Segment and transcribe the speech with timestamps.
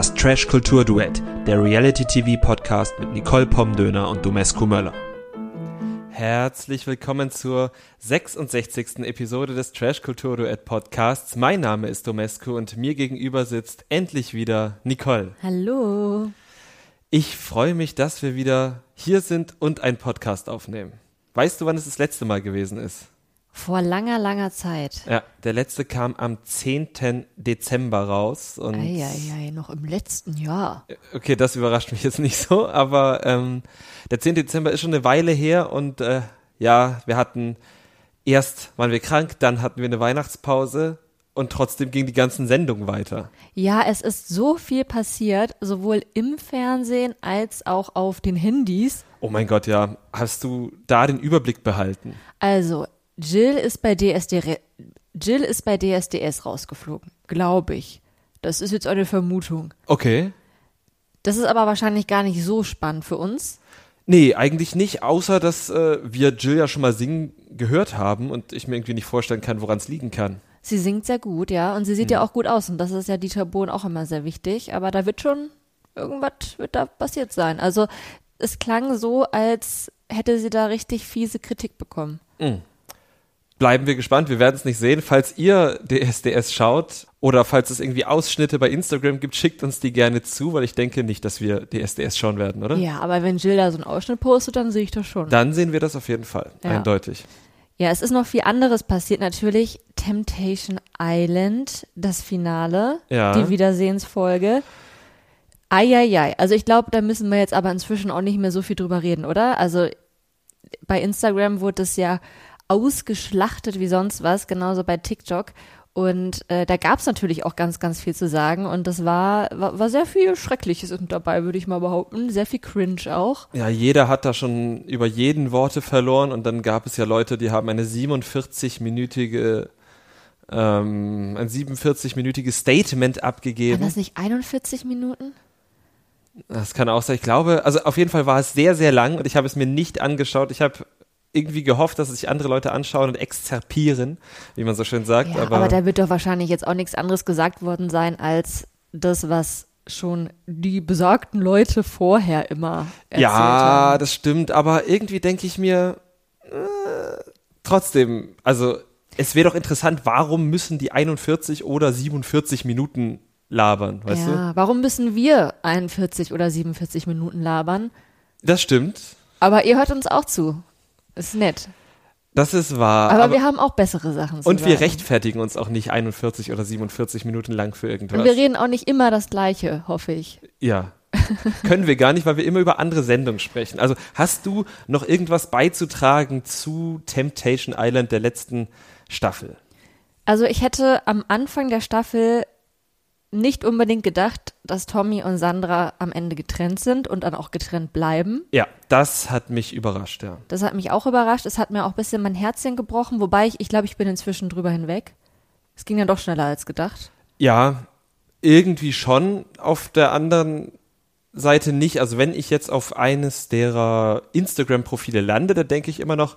[0.00, 4.94] Das Trash Kultur Duett, der Reality TV Podcast mit Nicole Pomdöner und Domescu Möller.
[6.08, 9.00] Herzlich willkommen zur 66.
[9.00, 11.36] Episode des Trash Kultur Duett Podcasts.
[11.36, 15.34] Mein Name ist Domescu und mir gegenüber sitzt endlich wieder Nicole.
[15.42, 16.30] Hallo.
[17.10, 20.94] Ich freue mich, dass wir wieder hier sind und einen Podcast aufnehmen.
[21.34, 23.08] Weißt du, wann es das letzte Mal gewesen ist?
[23.52, 25.02] Vor langer, langer Zeit.
[25.06, 27.26] Ja, der letzte kam am 10.
[27.36, 28.58] Dezember raus.
[28.58, 30.86] Und Eieiei, noch im letzten Jahr.
[31.12, 33.62] Okay, das überrascht mich jetzt nicht so, aber ähm,
[34.10, 34.36] der 10.
[34.36, 36.22] Dezember ist schon eine Weile her und äh,
[36.58, 37.56] ja, wir hatten
[38.24, 40.98] erst waren wir krank, dann hatten wir eine Weihnachtspause
[41.34, 43.30] und trotzdem ging die ganzen Sendungen weiter.
[43.54, 49.04] Ja, es ist so viel passiert, sowohl im Fernsehen als auch auf den Handys.
[49.20, 49.96] Oh mein Gott, ja.
[50.12, 52.14] Hast du da den Überblick behalten?
[52.38, 52.86] Also,
[53.22, 54.58] Jill ist bei DSD
[55.14, 58.00] Jill ist bei DSDS rausgeflogen, glaube ich.
[58.42, 59.74] Das ist jetzt eine Vermutung.
[59.86, 60.32] Okay.
[61.22, 63.60] Das ist aber wahrscheinlich gar nicht so spannend für uns.
[64.06, 68.52] Nee, eigentlich nicht, außer dass äh, wir Jill ja schon mal singen gehört haben und
[68.52, 70.40] ich mir irgendwie nicht vorstellen kann, woran es liegen kann.
[70.62, 73.08] Sie singt sehr gut, ja, und sie sieht ja auch gut aus und das ist
[73.08, 75.50] ja Dieter Bohlen auch immer sehr wichtig, aber da wird schon
[75.94, 77.60] irgendwas wird da passiert sein.
[77.60, 77.86] Also
[78.38, 82.20] es klang so, als hätte sie da richtig fiese Kritik bekommen.
[83.60, 85.02] Bleiben wir gespannt, wir werden es nicht sehen.
[85.02, 89.92] Falls ihr DSDS schaut oder falls es irgendwie Ausschnitte bei Instagram gibt, schickt uns die
[89.92, 92.76] gerne zu, weil ich denke nicht, dass wir DSDS schauen werden, oder?
[92.76, 95.28] Ja, aber wenn Jill da so einen Ausschnitt postet, dann sehe ich das schon.
[95.28, 96.70] Dann sehen wir das auf jeden Fall, Ja.
[96.70, 97.24] eindeutig.
[97.76, 99.20] Ja, es ist noch viel anderes passiert.
[99.20, 103.34] Natürlich Temptation Island, das Finale, Ja.
[103.34, 104.62] die Wiedersehensfolge.
[105.68, 106.34] Eieiei.
[106.38, 109.02] Also ich glaube, da müssen wir jetzt aber inzwischen auch nicht mehr so viel drüber
[109.02, 109.58] reden, oder?
[109.58, 109.86] Also
[110.86, 112.20] bei Instagram wurde es ja
[112.70, 115.52] ausgeschlachtet wie sonst was, genauso bei TikTok.
[115.92, 118.64] Und äh, da gab es natürlich auch ganz, ganz viel zu sagen.
[118.64, 122.30] Und das war, war, war sehr viel Schreckliches dabei, würde ich mal behaupten.
[122.30, 123.48] Sehr viel Cringe auch.
[123.52, 127.36] Ja, jeder hat da schon über jeden Worte verloren und dann gab es ja Leute,
[127.36, 129.68] die haben eine 47-minütige
[130.52, 133.82] ähm, ein 47-minütiges Statement abgegeben.
[133.82, 135.32] das nicht 41 Minuten?
[136.48, 137.16] Das kann auch sein.
[137.16, 139.56] Ich glaube, also auf jeden Fall war es sehr, sehr lang und ich habe es
[139.56, 140.50] mir nicht angeschaut.
[140.50, 140.86] Ich habe
[141.32, 144.18] irgendwie gehofft, dass es sich andere Leute anschauen und exzerpieren,
[144.56, 145.34] wie man so schön sagt.
[145.34, 149.28] Ja, aber, da wird doch wahrscheinlich jetzt auch nichts anderes gesagt worden sein als das,
[149.28, 153.98] was schon die besagten Leute vorher immer erzählt ja, haben.
[153.98, 155.96] das stimmt, aber irgendwie denke ich mir,
[156.44, 156.50] äh,
[157.62, 158.78] trotzdem, also
[159.16, 164.30] es wäre doch interessant, warum müssen die 41 oder 47 Minuten labern, weißt du?
[164.30, 167.90] ja, warum müssen wir 41 oder 47 Minuten labern?
[168.42, 169.00] Das stimmt,
[169.40, 170.62] Aber ihr hört uns auch zu.
[171.20, 171.68] Ist nett.
[172.34, 173.10] das ist wahr.
[173.10, 174.78] Aber, wir haben auch bessere Sachen zu und wir sagen.
[174.78, 178.18] rechtfertigen uns auch nicht 41 oder 47 Minuten lang für irgendwas.
[178.18, 180.40] Und wir reden auch nicht immer das Gleiche, hoffe ich.
[180.60, 180.92] Ja.
[181.66, 183.80] Können wir gar nicht, weil wir immer über andere Sendungen sprechen.
[183.80, 188.68] Also hast du noch irgendwas beizutragen zu Temptation Island der letzten
[189.08, 189.56] Staffel?
[190.24, 192.44] Also ich hätte am Anfang der Staffel
[193.32, 197.92] nicht unbedingt gedacht, dass Tommy und Sandra am Ende getrennt sind und dann auch getrennt
[197.92, 198.42] bleiben.
[198.52, 200.38] Ja, das hat mich überrascht, ja.
[200.48, 201.46] Das hat mich auch überrascht.
[201.46, 204.08] Es hat mir auch ein bisschen mein Herzchen gebrochen, wobei ich, ich glaube, ich bin
[204.08, 205.14] inzwischen drüber hinweg.
[205.76, 207.12] Es ging dann doch schneller als gedacht.
[207.38, 207.86] Ja,
[208.42, 209.44] irgendwie schon.
[209.58, 210.72] Auf der anderen
[211.32, 212.00] Seite nicht.
[212.00, 216.36] Also wenn ich jetzt auf eines derer Instagram-Profile lande, da denke ich immer noch,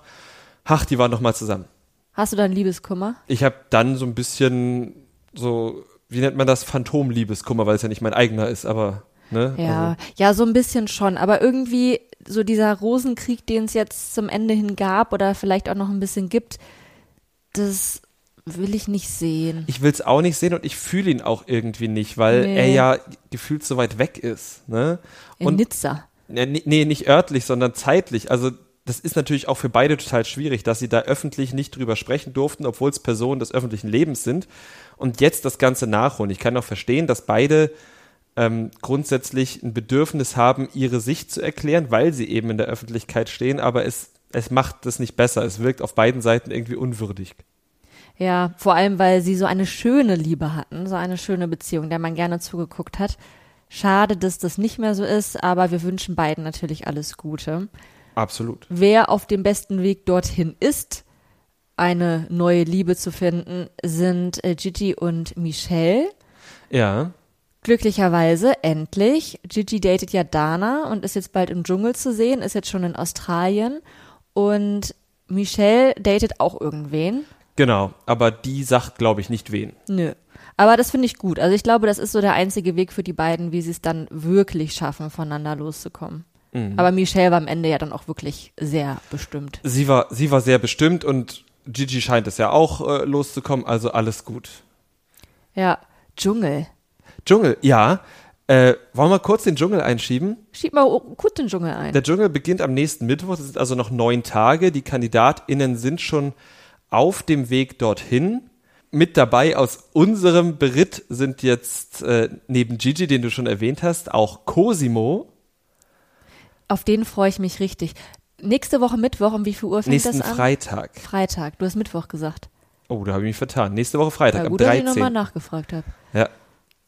[0.64, 1.64] ach, die waren noch mal zusammen.
[2.12, 3.16] Hast du dann Liebeskummer?
[3.26, 4.94] Ich habe dann so ein bisschen
[5.34, 9.54] so, wie nennt man das, Phantom-Liebeskummer, weil es ja nicht mein eigener ist, aber ne?
[9.58, 11.16] Ja, Also, ja, so ein bisschen schon.
[11.16, 15.74] Aber irgendwie so dieser Rosenkrieg, den es jetzt zum Ende hin gab oder vielleicht auch
[15.74, 16.58] noch ein bisschen gibt,
[17.52, 18.02] das
[18.46, 19.64] will ich nicht sehen.
[19.68, 22.56] ich will es auch nicht sehen und ich fühle ihn auch irgendwie nicht, weil Nee.
[22.56, 22.98] er ja
[23.30, 24.68] gefühlt so weit weg ist.
[24.68, 24.98] Ne?
[25.38, 26.04] In Und Nizza.
[26.28, 28.30] Nee, nee, nicht örtlich, sondern zeitlich.
[28.30, 28.50] Also
[28.84, 32.34] das ist natürlich auch für beide total schwierig, dass sie da öffentlich nicht drüber sprechen
[32.34, 34.46] durften, obwohl es Personen des öffentlichen Lebens sind.
[34.96, 36.30] Und jetzt das Ganze nachholen.
[36.30, 37.70] Ich kann auch verstehen, dass beide
[38.36, 43.30] ähm, grundsätzlich ein Bedürfnis haben, ihre Sicht zu erklären, weil sie eben in der Öffentlichkeit
[43.30, 45.44] stehen, aber es, es macht das nicht besser.
[45.44, 47.34] Es wirkt auf beiden Seiten irgendwie unwürdig.
[48.18, 51.98] Ja, vor allem, weil sie so eine schöne Liebe hatten, so eine schöne Beziehung, der
[51.98, 53.16] man gerne zugeguckt hat.
[53.68, 57.68] Schade, dass das nicht mehr so ist, aber wir wünschen beiden natürlich alles Gute.
[58.14, 58.66] Absolut.
[58.68, 61.04] Wer auf dem besten Weg dorthin ist,
[61.76, 66.10] eine neue Liebe zu finden, sind äh, Gigi und Michelle.
[66.70, 67.12] Ja.
[67.62, 69.40] Glücklicherweise, endlich.
[69.48, 72.84] Gigi datet ja Dana und ist jetzt bald im Dschungel zu sehen, ist jetzt schon
[72.84, 73.80] in Australien.
[74.34, 74.94] Und
[75.26, 77.24] Michelle datet auch irgendwen.
[77.56, 79.72] Genau, aber die sagt, glaube ich, nicht wen.
[79.88, 80.12] Nö.
[80.56, 81.38] Aber das finde ich gut.
[81.38, 83.80] Also ich glaube, das ist so der einzige Weg für die beiden, wie sie es
[83.80, 86.24] dann wirklich schaffen, voneinander loszukommen.
[86.54, 86.74] Mhm.
[86.78, 89.60] Aber Michelle war am Ende ja dann auch wirklich sehr bestimmt.
[89.64, 93.90] Sie war, sie war sehr bestimmt und Gigi scheint es ja auch äh, loszukommen, also
[93.90, 94.48] alles gut.
[95.54, 95.78] Ja,
[96.16, 96.66] Dschungel.
[97.26, 98.00] Dschungel, ja.
[98.46, 100.36] Äh, wollen wir kurz den Dschungel einschieben?
[100.52, 100.86] Schieb mal
[101.16, 101.92] gut den Dschungel ein.
[101.92, 104.70] Der Dschungel beginnt am nächsten Mittwoch, es sind also noch neun Tage.
[104.70, 106.34] Die KandidatInnen sind schon
[106.90, 108.50] auf dem Weg dorthin.
[108.90, 114.12] Mit dabei aus unserem Beritt sind jetzt äh, neben Gigi, den du schon erwähnt hast,
[114.12, 115.33] auch Cosimo.
[116.68, 117.94] Auf den freue ich mich richtig.
[118.40, 120.36] Nächste Woche Mittwoch, um wie viel Uhr fängt Nächsten das an?
[120.36, 120.96] Freitag.
[120.98, 121.58] Freitag.
[121.58, 122.48] Du hast Mittwoch gesagt.
[122.88, 123.74] Oh, da habe ich mich vertan.
[123.74, 124.86] Nächste Woche Freitag, Ja, am gut, dass ich 13.
[124.86, 125.84] nochmal nachgefragt habe.
[126.12, 126.28] Ja,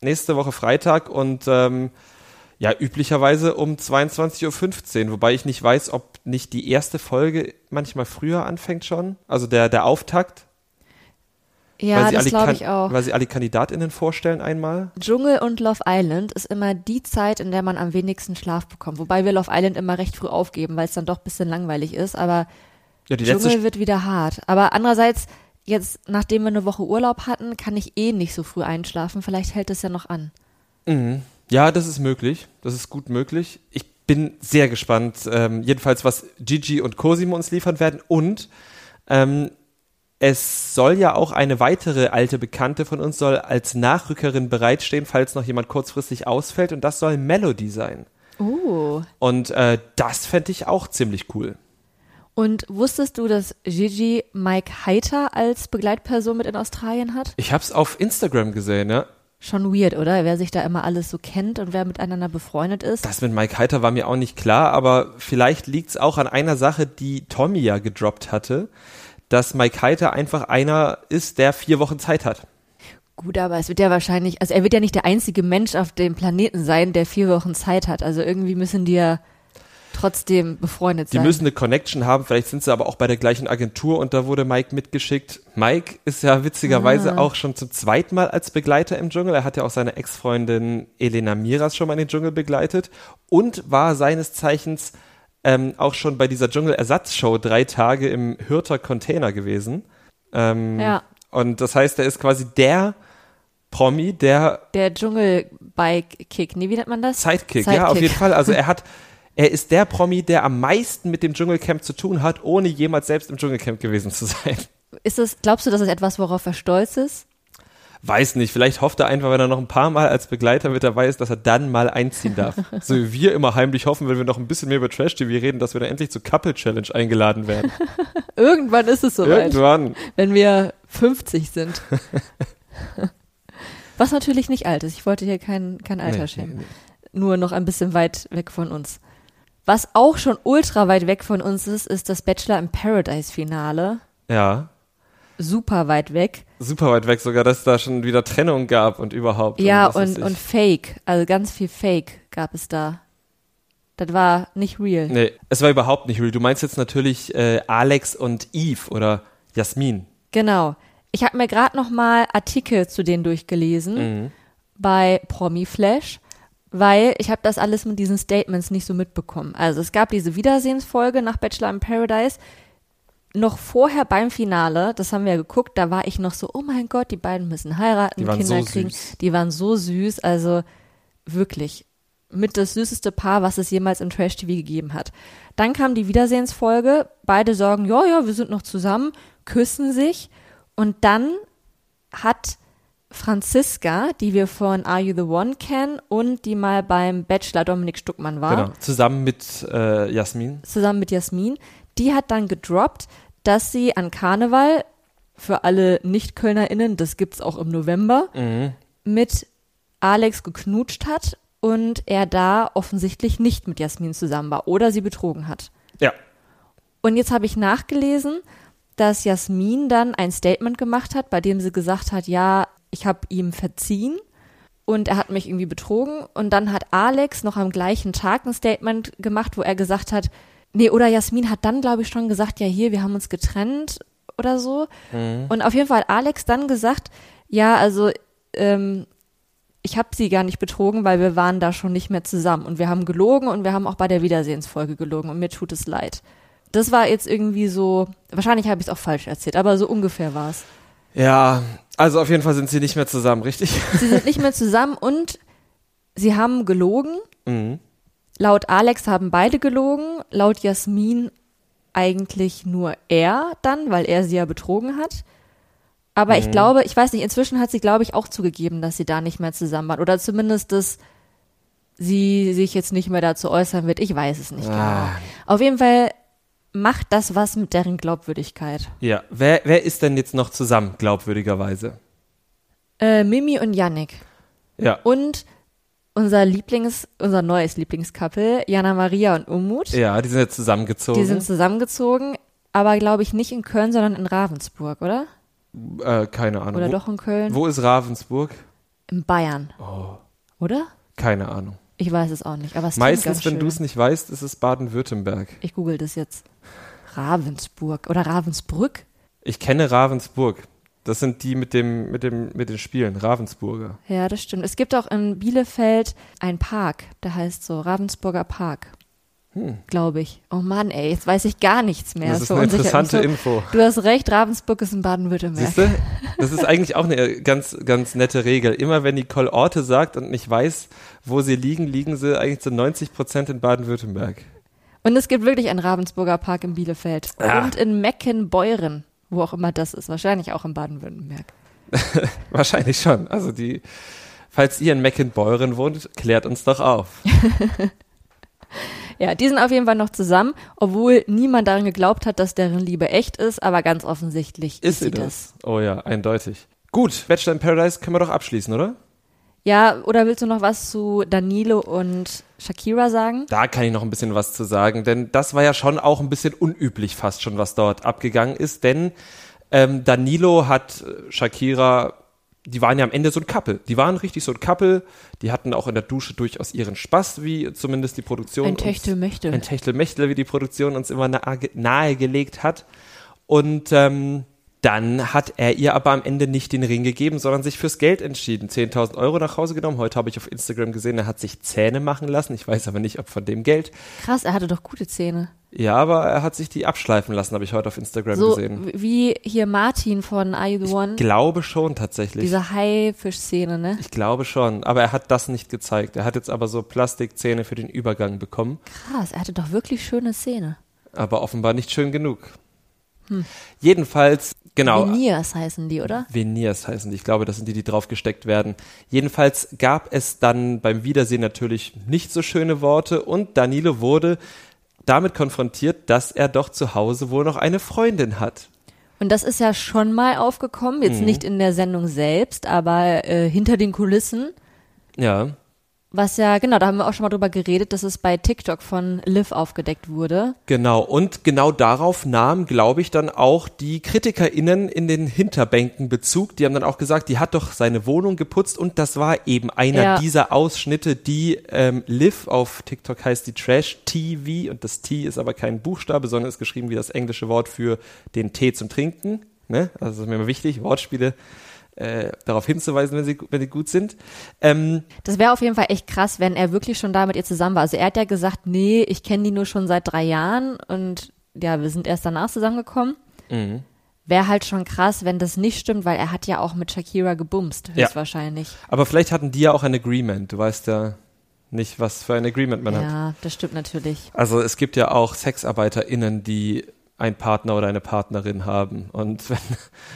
[0.00, 1.90] nächste Woche Freitag und ähm,
[2.58, 8.04] ja, üblicherweise um 22.15 Uhr, wobei ich nicht weiß, ob nicht die erste Folge manchmal
[8.06, 10.45] früher anfängt schon, also der, der Auftakt,
[11.80, 12.92] Ja, das glaube ich auch.
[12.92, 14.90] weil sie alle KandidatInnen vorstellen einmal.
[14.98, 18.98] Dschungel und Love Island ist immer die Zeit, in der man am wenigsten Schlaf bekommt.
[18.98, 21.94] Wobei wir Love Island immer recht früh aufgeben, weil es dann doch ein bisschen langweilig
[21.94, 22.16] ist.
[22.16, 22.46] Aber
[23.08, 24.40] Ja, Dschungel wird wieder hart.
[24.46, 25.26] Aber andererseits,
[25.64, 29.20] jetzt, nachdem wir eine Woche Urlaub hatten, kann ich eh nicht so früh einschlafen.
[29.22, 30.30] Vielleicht hält es ja noch an.
[30.86, 31.22] Mhm.
[31.50, 32.48] Ja, das ist möglich.
[32.62, 33.60] Das ist gut möglich.
[33.70, 38.00] Ich bin sehr gespannt, ähm, jedenfalls, was Gigi und Cosimo uns liefern werden.
[38.08, 38.48] Und
[39.08, 39.50] ähm,
[40.18, 45.34] es soll ja auch eine weitere alte Bekannte von uns soll als Nachrückerin bereitstehen, falls
[45.34, 46.72] noch jemand kurzfristig ausfällt.
[46.72, 48.06] Und das soll Melody sein.
[48.38, 49.02] Oh.
[49.18, 51.56] Und äh, das fände ich auch ziemlich cool.
[52.34, 57.32] Und wusstest du, dass Gigi Mike Heiter als Begleitperson mit in Australien hat?
[57.36, 59.06] Ich habe es auf Instagram gesehen, ja.
[59.38, 60.24] Schon weird, oder?
[60.24, 63.04] Wer sich da immer alles so kennt und wer miteinander befreundet ist.
[63.04, 66.26] Das mit Mike Heiter war mir auch nicht klar, aber vielleicht liegt es auch an
[66.26, 68.68] einer Sache, die Tommy ja gedroppt hatte,
[69.28, 72.46] dass Mike Heiter einfach einer ist, der vier Wochen Zeit hat.
[73.16, 75.92] Gut, aber es wird ja wahrscheinlich, also er wird ja nicht der einzige Mensch auf
[75.92, 78.02] dem Planeten sein, der vier Wochen Zeit hat.
[78.02, 79.20] Also irgendwie müssen die ja
[79.94, 81.24] trotzdem befreundet Die sein.
[81.26, 84.26] müssen eine Connection haben, vielleicht sind sie aber auch bei der gleichen Agentur und da
[84.26, 85.40] wurde Mike mitgeschickt.
[85.54, 87.18] Mike ist ja witzigerweise Ah.
[87.18, 89.34] auch schon zum zweiten Mal als Begleiter im Dschungel.
[89.34, 92.90] Er hat ja auch seine Ex-Freundin Elena Miras schon mal in den Dschungel begleitet
[93.30, 94.92] und war seines Zeichens
[95.46, 99.84] ähm, auch schon bei dieser Dschungel-Ersatzshow drei Tage im Hürter Container gewesen.
[100.32, 101.04] Ähm, Ja.
[101.30, 102.94] Und das heißt, er ist quasi der
[103.70, 107.22] Promi, der der Dschungelbike-Kick, nee, wie nennt man das?
[107.22, 108.34] Sidekick, ja, auf jeden Fall.
[108.34, 108.82] Also er hat,
[109.36, 113.06] er ist der Promi, der am meisten mit dem Dschungelcamp zu tun hat, ohne jemals
[113.06, 114.56] selbst im Dschungelcamp gewesen zu sein.
[115.04, 117.26] Ist das, glaubst du, das ist etwas, worauf er stolz ist?
[118.06, 120.82] Weiß nicht, vielleicht hofft er einfach, wenn er noch ein paar Mal als Begleiter mit
[120.84, 122.54] dabei ist, dass er dann mal einziehen darf.
[122.80, 125.58] so wie wir immer heimlich hoffen, wenn wir noch ein bisschen mehr über Trash-TV reden,
[125.58, 127.72] dass wir dann endlich zur Couple-Challenge eingeladen werden.
[128.36, 129.96] Irgendwann ist es soweit, Irgendwann.
[130.16, 131.82] wenn wir 50 sind.
[133.98, 134.98] Was natürlich nicht alt ist.
[134.98, 136.56] Ich wollte hier kein, kein Alter Nee, schämen.
[136.58, 136.64] nee,
[137.12, 139.00] Nur noch ein bisschen weit weg von uns.
[139.64, 143.98] Was auch schon ultra weit weg von uns ist, ist das Bachelor in Paradise Finale.
[144.30, 144.68] Ja,
[145.38, 146.44] Super weit weg.
[146.58, 149.60] super weit weg sogar, dass es da schon wieder Trennung gab und überhaupt.
[149.60, 150.24] Ja, und, ich.
[150.24, 151.00] und Fake.
[151.04, 153.00] Also ganz viel Fake gab es da.
[153.96, 155.08] Das war nicht real.
[155.08, 156.30] Nee, es war überhaupt nicht real.
[156.30, 159.22] Du meinst jetzt natürlich äh, Alex und Eve oder
[159.54, 160.06] Jasmin.
[160.32, 160.76] Genau.
[161.12, 163.94] Ich habe mir gerade noch mal Artikel zu denen durchgelesen
[164.24, 164.30] Mhm.
[164.76, 166.20] bei Promiflash,
[166.70, 169.54] weil ich habe das alles mit diesen Statements nicht so mitbekommen.
[169.54, 172.38] Also es gab diese Wiedersehensfolge nach Bachelor in Paradise.
[173.36, 176.62] Noch vorher beim Finale, das haben wir ja geguckt, da war ich noch so, oh
[176.62, 178.90] mein Gott, die beiden müssen heiraten, Kinder so kriegen.
[178.90, 179.18] süß.
[179.20, 180.62] Die waren so süß, also
[181.26, 181.84] wirklich
[182.30, 185.12] mit das süßeste Paar, was es jemals im Trash-TV gegeben hat.
[185.54, 189.12] Dann kam die Wiedersehensfolge, beide sagen, ja, ja, wir sind noch zusammen,
[189.44, 190.30] küssen sich
[190.74, 191.30] und dann
[192.12, 192.58] hat
[193.10, 197.98] Franziska, die wir von Are You the One kennen und die mal beim Bachelor Dominik
[197.98, 198.72] Stuckmann war, Genau.
[198.80, 200.60] Zusammen mit äh, Jasmin.
[200.64, 201.56] zusammen mit Jasmin,
[201.98, 203.06] die hat dann gedroppt,
[203.46, 204.84] dass sie an Karneval,
[205.34, 208.72] für alle Nicht-KölnerInnen, das gibt's auch im November, Mhm.
[209.04, 209.46] mit
[210.00, 215.46] Alex geknutscht hat und er da offensichtlich nicht mit Jasmin zusammen war oder sie betrogen
[215.48, 215.70] hat.
[216.00, 216.12] Ja.
[217.02, 218.40] Und jetzt habe ich nachgelesen,
[218.96, 223.20] dass Jasmin dann ein Statement gemacht hat, bei dem sie gesagt hat, ja, ich habe
[223.28, 224.16] ihm verziehen
[224.86, 226.24] und er hat mich irgendwie betrogen.
[226.34, 230.30] Und dann hat Alex noch am gleichen Tag ein Statement gemacht, wo er gesagt hat,
[230.76, 233.98] nee, oder Jasmin hat dann, glaube ich, schon gesagt, ja, hier, wir haben uns getrennt
[234.38, 234.86] oder so.
[235.48, 237.10] Und auf jeden Fall hat Alex dann gesagt,
[237.48, 238.10] ja, also
[238.54, 239.06] ähm,
[239.82, 242.78] ich habe sie gar nicht betrogen, weil wir waren da schon nicht mehr zusammen und
[242.78, 245.86] wir haben gelogen und wir haben auch bei der Wiedersehensfolge gelogen und mir tut es
[245.86, 246.22] leid.
[246.72, 250.34] das war jetzt irgendwie so, wahrscheinlich habe ich es auch falsch erzählt, aber so ungefähr
[250.34, 250.64] war es.
[251.14, 251.62] Ja,
[251.96, 253.70] also auf jeden Fall sind sie nicht mehr zusammen, richtig?
[253.98, 255.38] Sie sind nicht mehr zusammen und
[256.14, 257.16] sie haben gelogen.
[257.46, 257.78] Mhm.
[258.38, 261.30] Laut Alex haben beide gelogen, laut Jasmin
[261.92, 265.24] eigentlich nur er dann, weil er sie ja betrogen hat.
[266.14, 266.40] Aber Mhm.
[266.40, 269.20] ich glaube, ich weiß nicht, inzwischen hat sie, glaube ich, auch zugegeben, dass sie da
[269.20, 270.00] nicht mehr zusammen waren.
[270.00, 270.98] Oder zumindest, dass
[271.98, 274.00] sie sich jetzt nicht mehr dazu äußern wird.
[274.00, 274.72] Ich weiß es nicht Ah.
[275.16, 275.54] genau.
[275.54, 276.10] Auf jeden Fall
[276.72, 278.88] macht das was mit deren Glaubwürdigkeit.
[279.00, 281.98] Ja, wer, wer ist denn jetzt noch zusammen, glaubwürdigerweise?
[282.98, 284.14] Äh, Mimi und Yannick.
[284.78, 284.98] Ja.
[285.04, 285.46] Und
[286.16, 289.90] unser Lieblings, unser neues Lieblingscouple, Jana Maria und Umut.
[289.90, 291.20] Ja, die sind jetzt zusammengezogen.
[291.20, 292.36] Die sind zusammengezogen,
[292.72, 295.26] aber glaube ich nicht in Köln, sondern in Ravensburg, oder?
[296.02, 296.76] äh, keine Ahnung.
[296.76, 297.54] Oder wo, doch in Köln?
[297.54, 298.50] Wo ist Ravensburg?
[299.10, 299.72] In Bayern.
[300.58, 300.86] Oder?
[301.16, 301.76] Keine Ahnung.
[301.98, 304.56] Ich weiß es auch nicht, aber es Meistens, wenn du es nicht weißt, ist es
[304.56, 305.48] Baden-Württemberg.
[305.60, 306.46] Ich google das jetzt.
[307.14, 309.04] Ravensburg oder Ravensbrück?
[309.42, 310.62] Ich kenne Ravensburg.
[311.06, 313.98] Das sind die mit dem, mit dem, mit den Spielen, Ravensburger.
[314.08, 314.64] Ja, das stimmt.
[314.64, 318.88] Es gibt auch in Bielefeld einen Park, der heißt so Ravensburger Park.
[319.86, 320.42] Glaube ich.
[320.50, 322.28] Oh Mann, ey, jetzt weiß ich gar nichts mehr.
[322.28, 322.34] Hm.
[322.34, 323.22] Das ist eine interessante so.
[323.22, 323.62] Info.
[323.72, 325.66] Du hast recht, Ravensburg ist in Baden-Württemberg.
[325.66, 325.90] Siehst du?
[326.38, 328.74] Das ist eigentlich auch eine ganz, ganz nette Regel.
[328.74, 330.88] Immer wenn Nicole Orte sagt und nicht weiß,
[331.24, 334.42] wo sie liegen, liegen sie eigentlich zu 90 Prozent in Baden-Württemberg.
[335.04, 337.30] Und es gibt wirklich einen Ravensburger Park in Bielefeld.
[337.38, 337.64] Ah.
[337.64, 340.08] Und in Meckenbeuren, wo auch immer das ist.
[340.08, 341.46] Wahrscheinlich auch in Baden-Württemberg.
[342.50, 343.28] Wahrscheinlich schon.
[343.28, 343.82] Also die,
[344.50, 347.22] falls ihr in Meckenbeuren wohnt, klärt uns doch auf.
[349.18, 352.78] Ja, die sind auf jeden Fall noch zusammen, obwohl niemand daran geglaubt hat, dass deren
[352.78, 355.54] Liebe echt ist, aber ganz offensichtlich Ist sie das?
[355.62, 356.66] Oh ja, eindeutig.
[356.92, 358.96] Gut, Bachelor in Paradise können wir doch abschließen, oder?
[359.66, 363.46] Ja, oder willst du noch was zu Danilo und Shakira sagen?
[363.48, 366.20] Da kann ich noch ein bisschen was zu sagen, denn das war ja schon auch
[366.20, 369.10] ein bisschen unüblich fast schon, was dort abgegangen ist, denn
[369.72, 372.14] ähm, Danilo hat äh, Shakira,
[372.64, 375.02] die waren ja am Ende so ein Couple, die waren richtig so ein Couple,
[375.42, 378.82] die hatten auch in der Dusche durchaus ihren Spaß, wie zumindest die Produktion Ein uns-
[378.84, 379.52] Techtelmechtel.
[379.52, 382.84] ein Techtelmechtel, wie die Produktion uns immer nahe, nahegelegt hat
[383.46, 384.44] und ähm,
[384.86, 388.22] dann hat er ihr aber am Ende nicht den Ring gegeben, sondern sich fürs Geld
[388.22, 388.68] entschieden.
[388.68, 389.98] 10.000 Euro nach Hause genommen.
[389.98, 392.54] Heute habe ich auf Instagram gesehen, er hat sich Zähne machen lassen.
[392.54, 393.90] Ich weiß aber nicht, ob von dem Geld.
[394.22, 395.48] Krass, er hatte doch gute Zähne.
[395.72, 398.90] Ja, aber er hat sich die abschleifen lassen, habe ich heute auf Instagram So gesehen.
[398.94, 401.16] wie hier Martin von Are You the One.
[401.16, 402.42] Glaube schon tatsächlich.
[402.44, 403.98] Diese Haifisch-Szene, ne?
[404.00, 406.16] ich glaube schon, aber er hat das nicht gezeigt.
[406.16, 408.78] Er hat jetzt aber so Plastikzähne für den Übergang bekommen,
[409.10, 410.76] Krass, er hatte doch wirklich schöne Zähne.
[411.12, 412.38] aber offenbar nicht schön genug.
[413.80, 415.06] Jedenfalls, genau.
[415.06, 416.26] Veneers heißen die, oder?
[416.30, 417.16] Veneers heißen die.
[417.16, 418.74] Ich glaube, das sind die, die draufgesteckt werden.
[419.10, 424.38] Jedenfalls gab es dann beim Wiedersehen natürlich nicht so schöne Worte und Danilo wurde
[425.04, 428.68] damit konfrontiert, dass er doch zu Hause wohl noch eine Freundin hat.
[429.18, 431.24] Und das ist ja schon mal aufgekommen, jetzt Mhm.
[431.26, 434.50] nicht in der Sendung selbst, aber äh, hinter den Kulissen.
[435.16, 435.56] Ja,
[436.12, 438.80] Was ja, genau, da haben wir auch schon mal drüber geredet, dass es bei TikTok
[438.80, 440.54] von Liv aufgedeckt wurde.
[440.66, 441.00] genau.
[441.00, 446.56] Und genau darauf nahmen, glaube ich, dann auch die KritikerInnen in den Hinterbänken Bezug.
[446.56, 449.68] Die haben dann auch gesagt, die hat doch seine Wohnung geputzt und das war eben
[449.68, 450.18] einer Ja.
[450.18, 455.38] dieser Ausschnitte, die ähm, Liv auf TikTok heißt die Trash TV und das T ist
[455.38, 457.98] aber kein Buchstabe, sondern ist geschrieben wie das englische Wort für
[458.34, 459.44] den Tee zum Trinken.
[459.68, 459.90] Ne?
[460.00, 461.34] Also das ist mir immer wichtig, Wortspiele
[461.96, 464.16] äh, darauf hinzuweisen, wenn sie, wenn sie gut sind.
[464.60, 467.44] Ähm, Das wäre auf jeden Fall echt krass, wenn er wirklich schon da mit ihr
[467.44, 467.82] zusammen war.
[467.82, 471.32] Also er hat ja gesagt, nee, ich kenne die nur schon seit drei Jahren und
[471.54, 473.16] ja, wir sind erst danach zusammengekommen.
[473.50, 473.82] Mhm.
[474.26, 477.34] Wäre halt schon krass, wenn das nicht stimmt, weil er hat ja auch mit Shakira
[477.34, 478.04] gebumst, Ja.
[478.04, 478.68] höchstwahrscheinlich.
[478.88, 480.52] aber vielleicht hatten die ja auch ein Agreement.
[480.52, 481.14] Du weißt ja
[481.70, 483.02] nicht, was für ein Agreement man hat.
[483.02, 484.30] Ja, das stimmt natürlich.
[484.34, 486.84] Also es gibt ja auch SexarbeiterInnen, die
[487.18, 489.08] einen Partner oder eine Partnerin haben.
[489.12, 489.58] Und wenn,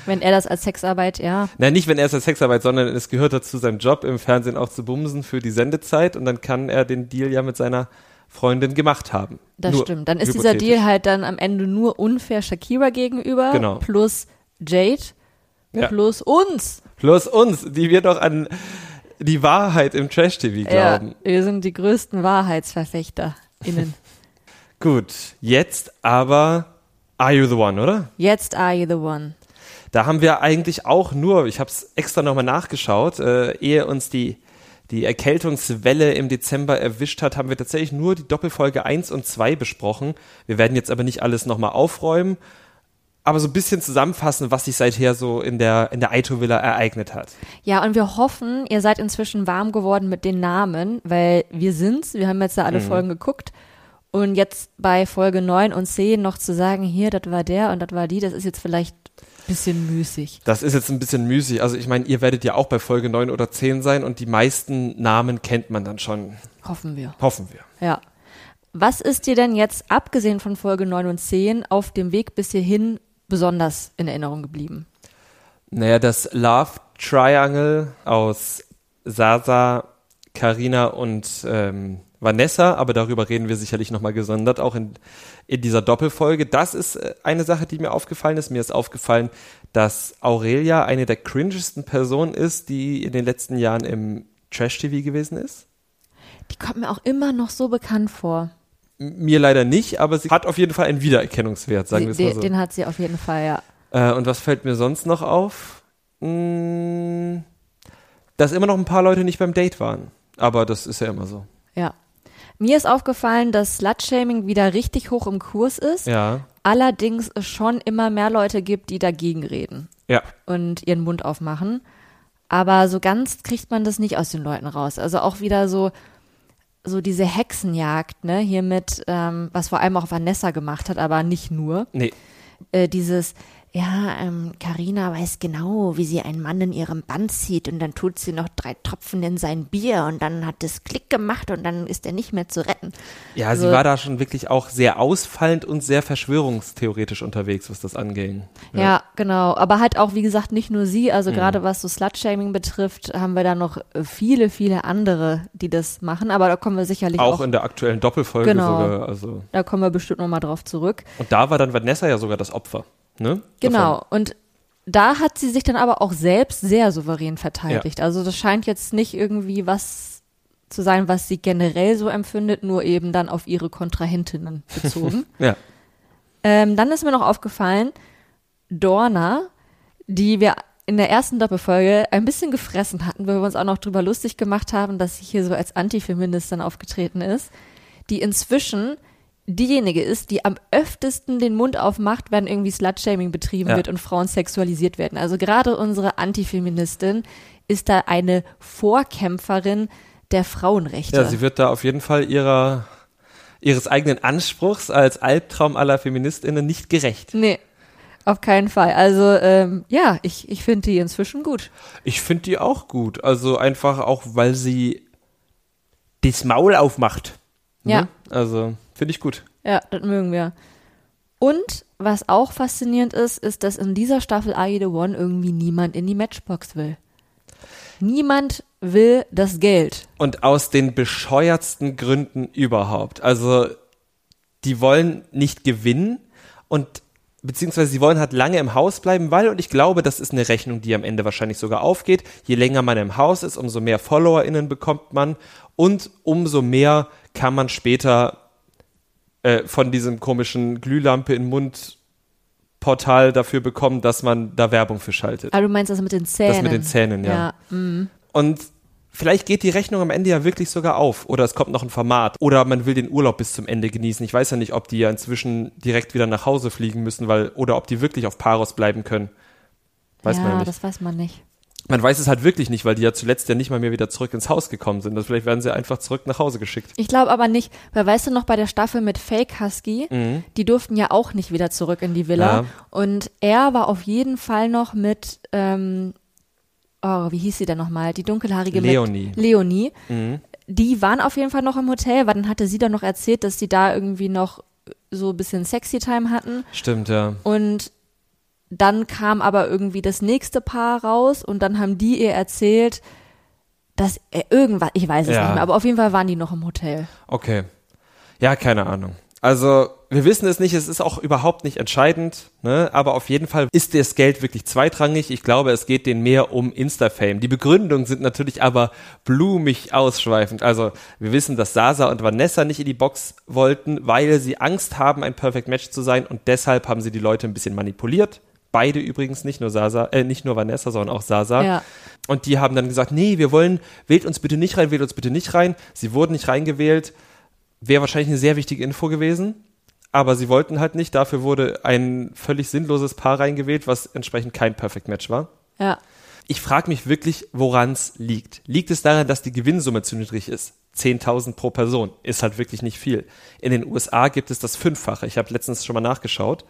[0.06, 1.48] Wenn er das als Sexarbeit, ja.
[1.58, 4.56] nein, nicht wenn er es als Sexarbeit, sondern es gehört dazu seinem Job im Fernsehen
[4.56, 7.88] auch zu bumsen für die Sendezeit und dann kann er den Deal ja mit seiner
[8.28, 9.40] Freundin gemacht haben.
[9.58, 10.08] Das Nur stimmt.
[10.08, 10.54] Dann ist dieser.
[10.54, 13.50] Deal halt dann am Ende nur unfair Shakira gegenüber.
[13.52, 13.76] Genau.
[13.78, 14.26] Plus
[14.60, 15.02] Jade.
[15.72, 15.88] Ja.
[15.88, 16.82] Plus uns.
[16.96, 18.48] Plus uns, die wir doch an
[19.18, 21.08] die Wahrheit im Trash-TV glauben.
[21.08, 23.94] Ja, wir sind die größten WahrheitsverfechterInnen.
[24.80, 26.79] Gut, jetzt aber
[27.20, 28.08] Are You the One, oder?
[28.16, 29.34] Jetzt are you the one.
[29.92, 34.08] Da haben wir eigentlich auch nur, ich habe es extra nochmal nachgeschaut, äh, ehe uns
[34.08, 34.38] die,
[34.90, 39.54] die Erkältungswelle im Dezember erwischt hat, haben wir tatsächlich nur die Doppelfolge 1 und 2
[39.54, 40.14] besprochen.
[40.46, 42.38] Wir werden jetzt aber nicht alles nochmal aufräumen,
[43.22, 46.56] aber so ein bisschen zusammenfassen, was sich seither so in der, in der Aito Villa
[46.56, 47.32] ereignet hat.
[47.64, 52.14] Ja, und wir hoffen, ihr seid inzwischen warm geworden mit den Namen, weil wir sind's.
[52.14, 53.52] Wir haben jetzt da alle Folgen geguckt.
[54.12, 57.80] Und jetzt bei Folge 9 und 10 noch zu sagen, hier, das war der und
[57.80, 60.40] das war die, das ist jetzt vielleicht ein bisschen müßig.
[60.44, 61.62] Das ist jetzt ein bisschen müßig.
[61.62, 64.26] Also ich meine, ihr werdet ja auch bei Folge 9 oder 10 sein und die
[64.26, 66.36] meisten Namen kennt man dann schon.
[66.66, 67.14] Hoffen wir.
[67.20, 67.60] Hoffen wir.
[67.86, 68.00] Ja.
[68.72, 72.52] Was ist dir denn jetzt, abgesehen von Folge 9 und 10, auf dem Weg bis
[72.52, 74.86] hierhin besonders in Erinnerung geblieben?
[75.70, 78.62] Naja, das Love Triangle aus
[79.04, 79.84] Sasa,
[80.34, 84.92] Karina und ähm, Vanessa, aber darüber reden wir sicherlich nochmal gesondert, auch in,
[85.46, 86.44] in dieser Doppelfolge.
[86.44, 88.50] Das ist äh, eine Sache, die mir aufgefallen ist.
[88.50, 89.30] Mir ist aufgefallen,
[89.72, 95.38] dass Aurelia eine der cringesten Personen ist, die in den letzten Jahren im Trash-TV gewesen
[95.38, 95.66] ist.
[96.50, 98.50] Die kommt mir auch immer noch so bekannt vor.
[98.98, 102.34] Mir leider nicht, aber sie hat auf jeden Fall einen Wiedererkennungswert, sagen wir es mal
[102.34, 102.40] so.
[102.40, 103.62] Den hat sie auf jeden Fall, ja.
[103.92, 105.82] Äh, und was fällt mir sonst noch auf?
[106.20, 107.44] Hm,
[108.36, 110.10] dass immer noch ein paar Leute nicht beim Date waren.
[110.36, 111.46] Aber das ist ja immer so.
[111.74, 111.94] Ja.
[112.62, 116.06] Mir ist aufgefallen, dass Slutshaming wieder richtig hoch im Kurs ist.
[116.06, 116.40] Ja.
[116.62, 120.22] Allerdings es schon immer mehr Leute gibt, die dagegen reden Ja.
[120.44, 121.80] und ihren Mund aufmachen.
[122.50, 124.98] Aber so ganz kriegt man das nicht aus den Leuten raus.
[124.98, 125.90] Also auch wieder so,
[126.84, 131.22] so diese Hexenjagd, ne, hier mit, ähm, was vor allem auch Vanessa gemacht hat, aber
[131.22, 131.86] nicht nur.
[131.92, 132.12] Nee.
[132.72, 133.32] Äh, dieses,
[133.72, 137.94] ja, ähm, Carina weiß genau, wie sie einen Mann in ihrem Band zieht und dann
[137.94, 141.62] tut sie noch drei Tropfen in sein Bier und dann hat es Klick gemacht und
[141.64, 142.92] dann ist er nicht mehr zu retten.
[143.36, 147.80] Ja, sie Also- war da schon wirklich auch sehr ausfallend und sehr verschwörungstheoretisch unterwegs, was
[147.80, 148.42] das anging.
[148.72, 149.02] Ja.
[149.16, 149.54] genau.
[149.56, 151.04] Aber halt auch, wie gesagt, nicht nur sie.
[151.08, 151.14] Mhm.
[151.14, 155.68] Also gerade was so Slutshaming betrifft, haben wir da noch äh, viele, viele andere, die
[155.70, 156.30] das machen.
[156.30, 158.82] Aber da kommen wir sicherlich auch, Auch in der aktuellen Doppelfolge Genau.
[158.82, 159.08] sogar.
[159.08, 159.42] Also.
[159.52, 161.04] da kommen wir bestimmt nochmal drauf zurück.
[161.18, 162.84] Und da war dann Vanessa ja sogar das Opfer.
[163.20, 163.42] Ne?
[163.60, 164.02] Genau.
[164.08, 164.34] Und
[164.86, 168.00] da hat sie sich dann aber auch selbst sehr souverän verteidigt.
[168.00, 170.22] Also das scheint jetzt nicht irgendwie was
[170.70, 175.26] zu sein, was sie generell so empfindet, nur eben dann auf ihre Kontrahentinnen bezogen.
[175.38, 175.46] Davon.
[175.46, 175.56] Ja.
[176.42, 177.92] Ähm, dann ist mir noch aufgefallen,
[178.70, 179.42] Dorna,
[180.06, 180.54] die wir
[180.86, 184.38] in der ersten Doppelfolge ein bisschen gefressen hatten, weil wir uns auch noch drüber lustig
[184.38, 187.52] gemacht haben, dass sie hier so als Antifeministin aufgetreten ist,
[188.08, 188.96] die inzwischen
[189.56, 193.76] diejenige ist, die am öftesten den Mund aufmacht, wenn irgendwie Slutshaming betrieben Ja.
[193.76, 195.18] wird und Frauen sexualisiert werden.
[195.18, 197.22] Also gerade unsere Antifeministin
[197.68, 199.88] ist da eine Vorkämpferin
[200.30, 201.16] der Frauenrechte.
[201.16, 202.86] ja, sie wird da auf jeden Fall ihrer,
[203.60, 207.34] ihres eigenen Anspruchs als Albtraum aller FeministInnen nicht gerecht.
[207.34, 207.58] Nee,
[208.24, 208.92] auf keinen Fall.
[208.92, 211.70] Also ähm, ja, ich, ich finde die inzwischen gut.
[212.04, 213.24] Ich finde die auch gut.
[213.24, 215.06] Also einfach auch, weil sie
[216.22, 217.38] das Maul aufmacht.
[217.84, 218.02] Ja.
[218.02, 218.08] Ne?
[218.28, 219.44] Also finde ich gut.
[219.64, 220.52] Ja, das mögen wir.
[221.38, 225.52] Und was auch faszinierend ist, ist, dass in dieser Staffel Are You the One irgendwie
[225.52, 226.98] niemand in die Matchbox will.
[227.98, 230.06] Niemand will das Geld.
[230.18, 233.22] Und aus den bescheuertsten Gründen überhaupt.
[233.22, 233.68] Also,
[234.64, 236.20] die wollen nicht gewinnen
[236.68, 236.86] und
[237.42, 240.46] beziehungsweise sie wollen halt lange im Haus bleiben, weil, und ich glaube, das ist eine
[240.46, 243.98] Rechnung, die am Ende wahrscheinlich sogar aufgeht, je länger man im Haus ist, umso mehr
[243.98, 245.36] FollowerInnen bekommt man
[245.74, 248.39] und umso mehr kann man später
[249.42, 251.98] äh, von diesem komischen Glühlampe in Mund
[252.80, 255.52] Portal dafür bekommen, dass man da Werbung für schaltet.
[255.52, 256.54] Ah, du meinst das mit den Zähnen.
[256.54, 257.54] Das mit den Zähnen, ja.
[257.70, 258.08] Ja, mm.
[258.32, 258.60] Und
[259.10, 261.28] vielleicht geht die Rechnung am Ende ja wirklich sogar auf.
[261.28, 262.36] Oder es kommt noch ein Format.
[262.40, 264.24] Oder man will den Urlaub bis zum Ende genießen.
[264.24, 267.50] Ich weiß ja nicht, ob die ja inzwischen direkt wieder nach Hause fliegen müssen, weil,
[267.50, 269.28] oder ob die wirklich auf Paros bleiben können.
[270.22, 270.68] Weiß ja, man ja nicht.
[270.68, 271.42] das weiß man nicht.
[271.90, 274.08] Man weiß es halt wirklich nicht, weil die ja zuletzt ja nicht mal mehr wieder
[274.08, 275.16] zurück ins Haus gekommen sind.
[275.16, 276.92] Also vielleicht werden sie einfach zurück nach Hause geschickt.
[276.96, 280.44] Ich glaube aber nicht, weil weißt du noch bei der Staffel mit Fake Husky, Mhm.
[280.56, 282.60] die durften ja auch nicht wieder zurück in die Villa.
[282.62, 282.64] Ja.
[282.90, 286.14] Und er war auf jeden Fall noch mit, ähm,
[287.02, 288.12] oh, wie hieß sie denn nochmal?
[288.14, 289.32] Die dunkelhaarige Leonie.
[289.34, 289.92] Leonie.
[290.08, 290.40] Mhm.
[290.66, 293.42] Die waren auf jeden Fall noch im Hotel, weil dann hatte sie dann noch erzählt,
[293.42, 294.62] dass sie da irgendwie noch
[295.10, 296.64] so ein bisschen Sexy Time hatten.
[296.72, 297.34] Stimmt, ja.
[297.42, 297.90] Und
[298.70, 303.02] dann kam aber irgendwie das nächste Paar raus und dann haben die ihr erzählt,
[303.96, 305.42] dass er irgendwas, ich weiß es Ja.
[305.42, 307.06] nicht mehr, aber auf jeden Fall waren die noch im Hotel.
[307.26, 307.64] Okay.
[308.40, 309.14] Ja, keine Ahnung.
[309.42, 312.90] Also, wir wissen es nicht, es ist auch überhaupt nicht entscheidend, ne?
[312.92, 315.30] aber auf jeden Fall ist das Geld wirklich zweitrangig.
[315.30, 317.40] Ich glaube, es geht denen mehr um Insta-Fame.
[317.40, 318.90] Die Begründungen sind natürlich aber
[319.24, 320.62] blumig ausschweifend.
[320.62, 324.98] Also, wir wissen, dass Sasa und Vanessa nicht in die Box wollten, weil sie Angst
[324.98, 328.42] haben, ein Perfect Match zu sein und deshalb haben sie die Leute ein bisschen manipuliert.
[328.72, 331.62] Beide übrigens, nicht nur Sasa, äh, nicht nur Vanessa, sondern auch Sasa.
[331.62, 331.82] Ja.
[332.28, 335.14] Und die haben dann gesagt, nee, wir wollen, wählt uns bitte nicht rein, wählt uns
[335.14, 335.74] bitte nicht rein.
[335.92, 337.12] Sie wurden nicht reingewählt.
[337.80, 339.64] Wäre wahrscheinlich eine sehr wichtige Info gewesen.
[340.12, 341.14] Aber sie wollten halt nicht.
[341.14, 345.48] Dafür wurde ein völlig sinnloses Paar reingewählt, was entsprechend kein Perfect Match war.
[345.78, 345.98] Ja.
[346.46, 348.62] Ich frage mich wirklich, woran es liegt.
[348.66, 350.74] Liegt es daran, dass die Gewinnsumme zu niedrig ist?
[350.96, 352.10] 10.000 pro Person.
[352.24, 353.24] Ist halt wirklich nicht viel.
[353.60, 355.26] In den USA gibt es das Fünffache.
[355.26, 356.64] Ich habe letztens schon mal nachgeschaut.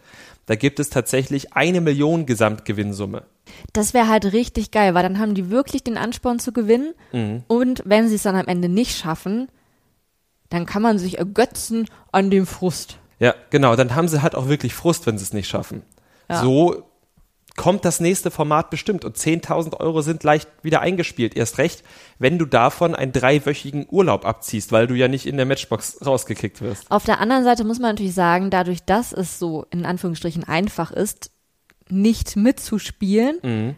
[0.45, 3.23] Da gibt es tatsächlich eine Million Gesamtgewinnsumme.
[3.73, 6.93] Das wäre halt richtig geil, weil dann haben die wirklich den Ansporn zu gewinnen.
[7.11, 7.43] Mhm.
[7.47, 9.49] Und wenn sie es dann am Ende nicht schaffen,
[10.49, 12.97] dann kann man sich ergötzen an dem Frust.
[13.19, 13.75] Ja, genau.
[13.75, 15.83] Dann haben sie halt auch wirklich Frust, wenn sie es nicht schaffen.
[16.29, 16.41] Ja.
[16.41, 16.90] So
[17.57, 21.35] kommt das nächste Format bestimmt und 10.000 Euro sind leicht wieder eingespielt.
[21.35, 21.83] Erst recht,
[22.17, 26.61] wenn du davon einen dreiwöchigen Urlaub abziehst, weil du ja nicht in der Matchbox rausgekickt
[26.61, 26.89] wirst.
[26.89, 30.91] Auf der anderen Seite muss man natürlich sagen, dadurch, dass es so in Anführungsstrichen einfach
[30.91, 31.31] ist,
[31.89, 33.75] nicht mitzuspielen, Mhm.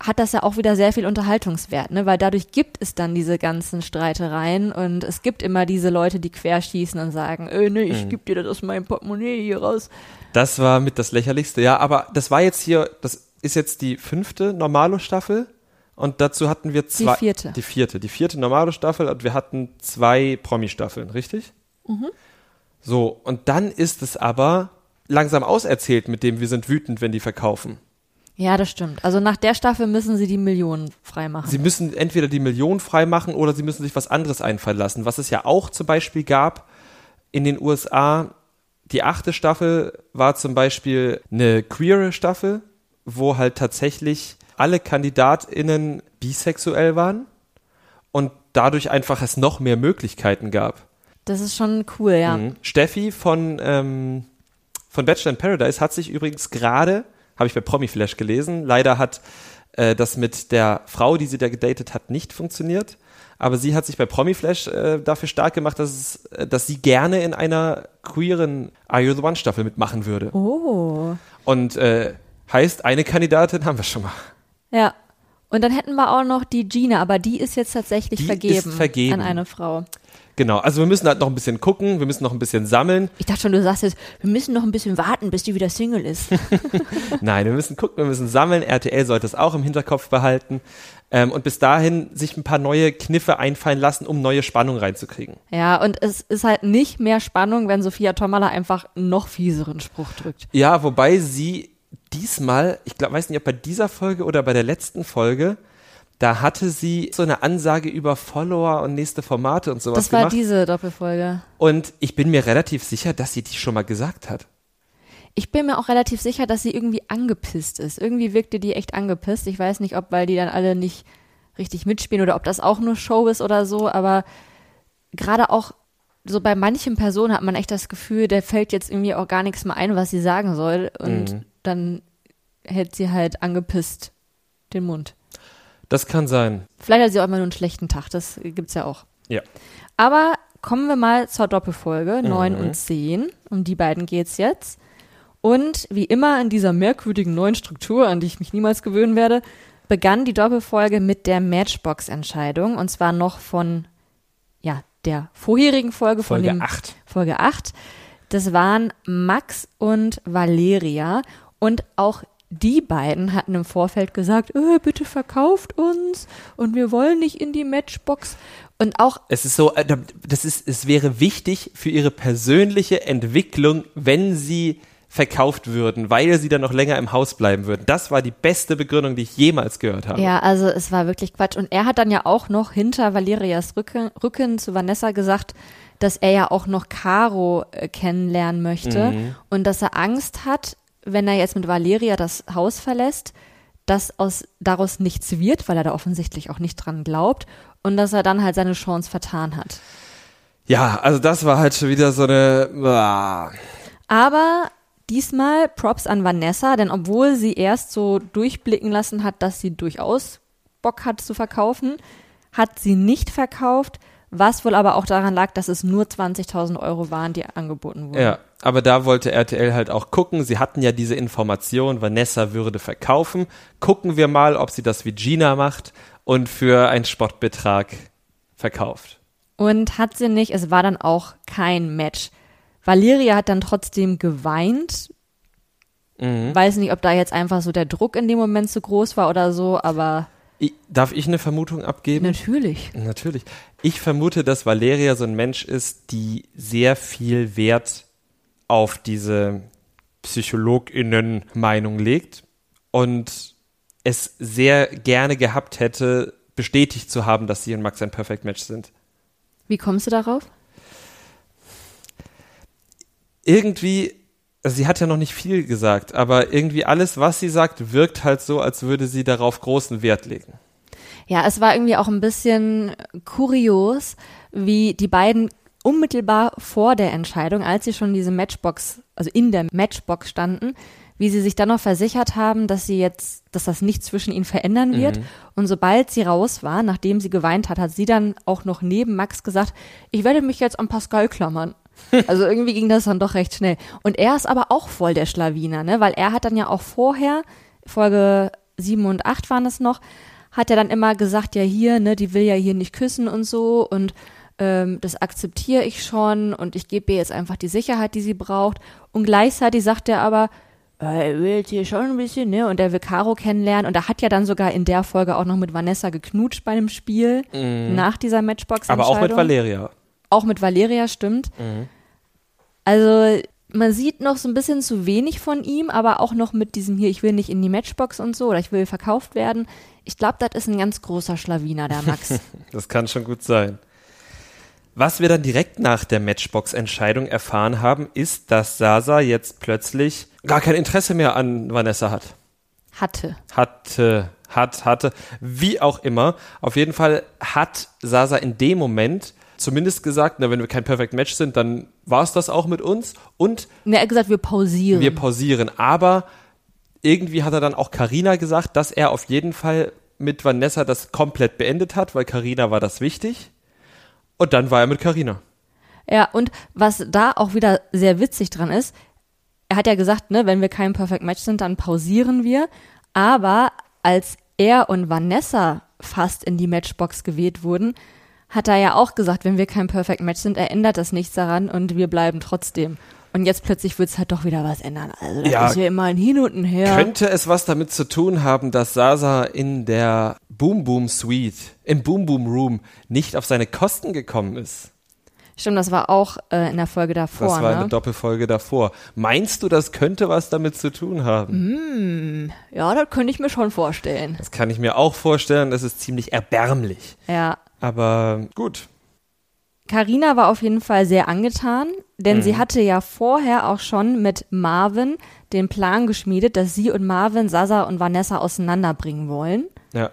[0.00, 2.06] hat das ja auch wieder sehr viel Unterhaltungswert, ne?
[2.06, 6.30] Weil dadurch gibt es dann diese ganzen Streitereien und es gibt immer diese Leute, die
[6.30, 7.90] querschießen und sagen, äh, nee, Mhm.
[7.92, 9.90] ich geb dir das aus meinem Portemonnaie hier raus.
[10.32, 13.96] Das war mit das lächerlichste, ja, aber das war jetzt hier, das ist jetzt die
[13.96, 15.46] fünfte Normalo-Staffel
[15.94, 17.16] und dazu hatten wir zwei.
[17.16, 17.52] vierte.
[17.52, 21.52] Die vierte, die vierte Normalo-Staffel und wir hatten zwei Promi-Staffeln, richtig?
[22.80, 24.70] So, und dann ist es aber
[25.08, 27.78] langsam auserzählt mit dem, wir sind wütend, wenn die verkaufen.
[28.34, 29.04] Ja, das stimmt.
[29.04, 31.50] Also nach der Staffel müssen sie die Millionen freimachen.
[31.50, 35.04] Sie müssen entweder die Million freimachen oder sie müssen sich was anderes einfallen lassen.
[35.04, 36.68] Was es ja auch zum Beispiel gab
[37.30, 38.34] in den USA,
[38.92, 42.62] die achte Staffel war zum Beispiel eine queere Staffel,
[43.04, 47.26] wo halt tatsächlich alle KandidatInnen bisexuell waren
[48.12, 50.86] und dadurch einfach es noch mehr Möglichkeiten gab.
[51.24, 52.36] das ist schon cool, ja.
[52.36, 52.56] Mhm.
[52.62, 54.24] Steffi von, ähm,
[54.88, 57.04] von Bachelor in Paradise hat sich übrigens gerade,
[57.36, 59.20] habe ich bei Promi Flash gelesen, leider hat
[59.72, 62.98] äh, das mit der Frau, die sie da gedatet hat, nicht funktioniert.
[63.42, 66.68] Aber sie hat sich bei Promi Flash äh, dafür stark gemacht, dass, es, äh, dass
[66.68, 70.30] sie gerne in einer queeren Are You the One Staffel mitmachen würde.
[70.32, 71.16] Oh.
[71.44, 72.14] Und äh,
[72.52, 74.12] heißt, eine Kandidatin haben wir schon mal.
[74.70, 74.94] Ja.
[75.48, 78.54] Und dann hätten wir auch noch die Gina, aber die ist jetzt tatsächlich Die vergeben,
[78.54, 79.14] ist vergeben.
[79.14, 79.86] an eine Frau.
[80.36, 83.10] Genau, also wir müssen halt noch ein bisschen gucken, wir müssen noch ein bisschen sammeln.
[83.18, 85.68] Ich dachte schon, du sagst jetzt, wir müssen noch ein bisschen warten, bis die wieder
[85.68, 86.28] Single ist.
[87.20, 88.62] Nein, wir müssen gucken, wir müssen sammeln.
[88.62, 90.60] RTL sollte es auch im Hinterkopf behalten.
[91.10, 95.36] Ähm, und bis dahin sich ein paar neue Kniffe einfallen lassen, um neue Spannung reinzukriegen.
[95.50, 100.12] ja, und es ist halt nicht mehr Spannung, wenn Sophia Tomala einfach noch fieseren Spruch
[100.12, 100.48] drückt.
[100.52, 101.70] Ja, wobei sie
[102.14, 105.58] diesmal, ich glaube, weiß nicht, ob bei dieser Folge oder bei der letzten Folge,
[106.22, 110.20] da hatte sie so eine Ansage über Follower und nächste Formate und sowas Das war
[110.20, 110.32] gemacht.
[110.34, 111.42] diese Doppelfolge.
[111.58, 114.46] Und ich bin mir relativ sicher, dass sie die schon mal gesagt hat.
[115.34, 117.98] Ich bin mir auch relativ sicher, dass sie irgendwie angepisst ist.
[117.98, 119.46] Irgendwie wirkte die echt angepisst.
[119.48, 121.04] Ich weiß nicht, ob weil die dann alle nicht
[121.58, 124.24] richtig mitspielen oder ob das auch nur Show ist oder so, aber
[125.12, 125.72] gerade auch
[126.24, 129.42] so bei manchen Personen hat man echt das Gefühl, der fällt jetzt irgendwie auch gar
[129.42, 131.44] nichts mehr ein, was sie sagen soll und Mhm.
[131.64, 132.02] dann
[132.64, 134.12] hält sie halt angepisst
[134.72, 135.14] den Mund.
[135.92, 136.66] Das kann sein.
[136.78, 139.04] Vielleicht hat sie auch immer nur einen schlechten Tag, das gibt's ja auch.
[139.28, 139.42] Ja.
[139.98, 143.30] Aber kommen wir mal zur Doppelfolge 9 und 10.
[143.50, 144.78] Um die beiden geht's jetzt.
[145.42, 149.42] Und wie immer in dieser merkwürdigen neuen Struktur, an die ich mich niemals gewöhnen werde,
[149.86, 152.78] begann die Doppelfolge mit der Matchbox-Entscheidung.
[152.78, 153.86] Und zwar noch von
[154.62, 156.94] ja, der vorherigen Folge, Folge von dem 8.
[157.04, 157.74] Folge 8.
[158.30, 161.20] Das waren Max und Valeria.
[161.58, 162.22] Und auch
[162.52, 167.52] die beiden hatten im Vorfeld gesagt, äh, bitte verkauft uns und wir wollen nicht in
[167.52, 168.36] die Matchbox.
[168.78, 169.84] Und auch Es ist so, äh,
[170.26, 176.48] das ist, es wäre wichtig für ihre persönliche Entwicklung, wenn sie verkauft würden, weil sie
[176.48, 177.82] dann noch länger im Haus bleiben würden.
[177.84, 180.20] Das war die beste Begründung, die ich jemals gehört habe.
[180.20, 181.56] Ja, also es war wirklich Quatsch.
[181.56, 185.52] Und er hat dann ja auch noch hinter Valerias Rücken, Rücken zu Vanessa gesagt,
[185.98, 191.28] dass er ja auch noch Caro äh, kennenlernen möchte und dass er Angst hat, wenn
[191.28, 193.32] er jetzt mit Valeria das Haus verlässt,
[193.86, 197.46] dass aus, daraus nichts wird, weil er da offensichtlich auch nicht dran glaubt
[197.82, 199.80] und dass er dann halt seine Chance vertan hat.
[200.66, 202.70] Ja, also das war halt schon wieder so eine.
[202.84, 203.50] ah.
[204.06, 204.70] Aber
[205.10, 210.40] diesmal Props an Vanessa, denn obwohl sie erst so durchblicken lassen hat, dass sie durchaus
[210.80, 211.96] Bock hat zu verkaufen,
[212.52, 213.98] hat sie nicht verkauft,
[214.32, 218.20] was wohl aber auch daran lag, dass es nur 20.000 Euro waren, die angeboten wurden.
[218.20, 220.42] Ja, aber da wollte RTL halt auch gucken.
[220.42, 223.46] Sie hatten ja diese Information, Vanessa würde verkaufen.
[223.78, 225.92] Gucken wir mal, ob sie das wie Gina macht
[226.24, 227.94] und für einen Spottbetrag
[228.56, 229.20] verkauft.
[229.56, 232.30] Und hat sie nicht, es war dann auch kein Match.
[232.82, 235.12] Valeria hat dann trotzdem geweint.
[236.18, 236.54] Mhm.
[236.54, 239.28] Weiß nicht, ob da jetzt einfach so der Druck in dem Moment zu groß war
[239.28, 240.28] oder so, aber
[240.62, 242.24] Ich, darf ich eine Vermutung abgeben?
[242.24, 242.92] natürlich.
[242.94, 243.42] Natürlich.
[243.82, 248.06] Ich vermute, dass Valeria so ein Mensch ist, die sehr viel Wert
[248.68, 249.62] auf diese
[250.22, 252.44] PsychologInnen-Meinung legt
[252.92, 253.56] und
[254.04, 258.62] es sehr gerne gehabt hätte, bestätigt zu haben, dass sie und Max ein Perfect Match
[258.62, 258.92] sind.
[259.66, 260.48] Wie kommst du darauf?
[263.44, 264.14] Irgendwie,
[264.62, 268.24] also sie hat ja noch nicht viel gesagt, aber irgendwie alles, was sie sagt, wirkt
[268.24, 270.52] halt so, als würde sie darauf großen Wert legen.
[271.26, 272.94] Ja, es war irgendwie auch ein bisschen
[273.24, 274.16] kurios,
[274.52, 275.50] wie die beiden
[275.82, 280.74] unmittelbar vor der Entscheidung, als sie schon diese Matchbox, also in der Matchbox standen,
[281.18, 284.44] wie sie sich dann noch versichert haben, dass sie jetzt, dass das nicht zwischen ihnen
[284.44, 285.18] verändern wird.
[285.18, 285.24] Mhm.
[285.54, 289.14] Und sobald sie raus war, nachdem sie geweint hat, hat sie dann auch noch neben
[289.14, 289.74] Max gesagt,
[290.10, 291.74] ich werde mich jetzt an Pascal klammern.
[292.26, 293.76] Also irgendwie ging das dann doch recht schnell.
[294.02, 295.98] Und er ist aber auch voll der Schlawiner, ne?
[296.00, 297.42] Weil er hat dann ja auch vorher,
[297.86, 300.00] Folge 7 und 8 waren es noch,
[300.50, 303.44] hat er dann immer gesagt, ja hier, ne, die will ja hier nicht küssen und
[303.44, 304.12] so und
[304.58, 308.34] ähm, das akzeptiere ich schon und ich gebe ihr jetzt einfach die Sicherheit, die sie
[308.34, 308.78] braucht.
[309.12, 310.50] Und gleichzeitig sagt er aber,
[311.00, 312.68] äh, er will jetzt hier schon ein bisschen, ne?
[312.68, 313.86] Und er will Caro kennenlernen.
[313.86, 316.72] Und er hat ja dann sogar in der Folge auch noch mit Vanessa geknutscht bei
[316.72, 317.94] einem Spiel Mhm.
[317.94, 319.88] nach dieser matchbox Aber auch mit Valeria.
[320.32, 321.50] Auch mit Valeria, stimmt.
[321.58, 321.88] Mhm.
[322.84, 326.74] Also man sieht noch so ein bisschen zu wenig von ihm, aber auch noch mit
[326.74, 329.68] diesem hier, ich will nicht in die Matchbox und so oder ich will verkauft werden.
[330.04, 332.40] Ich glaube, das ist ein ganz großer Schlawiner, der Max.
[332.72, 333.78] Das kann schon gut sein.
[334.94, 340.62] Was wir dann direkt nach der Matchbox-Entscheidung erfahren haben, ist, dass Sasa jetzt plötzlich gar
[340.62, 342.22] kein Interesse mehr an Vanessa hat.
[342.92, 343.36] Hatte.
[343.52, 346.36] Hatte, hat, hatte, wie auch immer.
[346.62, 351.12] Auf jeden Fall hat Sasa in dem Moment zumindest gesagt, na, wenn wir kein Perfect
[351.14, 354.38] Match sind, dann war es das auch mit uns und Ne, er hat gesagt, wir
[354.38, 355.00] pausieren.
[355.00, 355.70] wir pausieren.
[355.78, 356.24] Aber
[357.02, 361.10] irgendwie hat er dann auch Karina gesagt, dass er auf jeden Fall mit Vanessa das
[361.10, 363.50] komplett beendet hat, weil Karina war das wichtig.
[364.36, 365.40] Und dann war er mit Karina.
[366.08, 368.94] Ja, und was da auch wieder sehr witzig dran ist,
[369.68, 372.68] er hat ja gesagt, ne, wenn wir kein Perfect Match sind, dann pausieren wir.
[373.14, 373.72] Aber
[374.02, 377.94] als er und Vanessa fast in die Matchbox gewählt wurden,
[378.52, 381.68] hat er ja auch gesagt, wenn wir kein Perfect Match sind, ändert das nichts daran
[381.68, 382.98] und wir bleiben trotzdem.
[383.32, 385.10] Und jetzt plötzlich wird es halt doch wieder was ändern.
[385.18, 385.66] Also das Ja.
[385.68, 386.94] ist ja immer ein Hin und ein Her.
[386.96, 392.02] Könnte es was damit zu tun haben, dass Sasa in der Boom Boom Suite, im
[392.02, 394.90] Boom Boom Room, nicht auf seine Kosten gekommen ist?
[395.56, 397.48] Stimmt, das war auch äh, in der Folge davor.
[397.48, 397.78] Das war ne?
[397.78, 398.92] eine Doppelfolge davor.
[399.14, 402.52] Meinst du, das könnte was damit zu tun haben?
[402.70, 404.34] ja, das könnte ich mir schon vorstellen.
[404.38, 405.70] Das kann ich mir auch vorstellen.
[405.70, 407.16] Das ist ziemlich erbärmlich.
[407.28, 407.58] Ja.
[407.82, 408.88] Aber gut.
[409.88, 412.42] Carina war auf jeden Fall sehr angetan, denn Mhm.
[412.42, 415.16] sie hatte ja vorher auch schon mit Marvin
[415.52, 419.64] den Plan geschmiedet, dass sie und Marvin Sasa und Vanessa auseinanderbringen wollen.
[419.92, 420.10] Ja.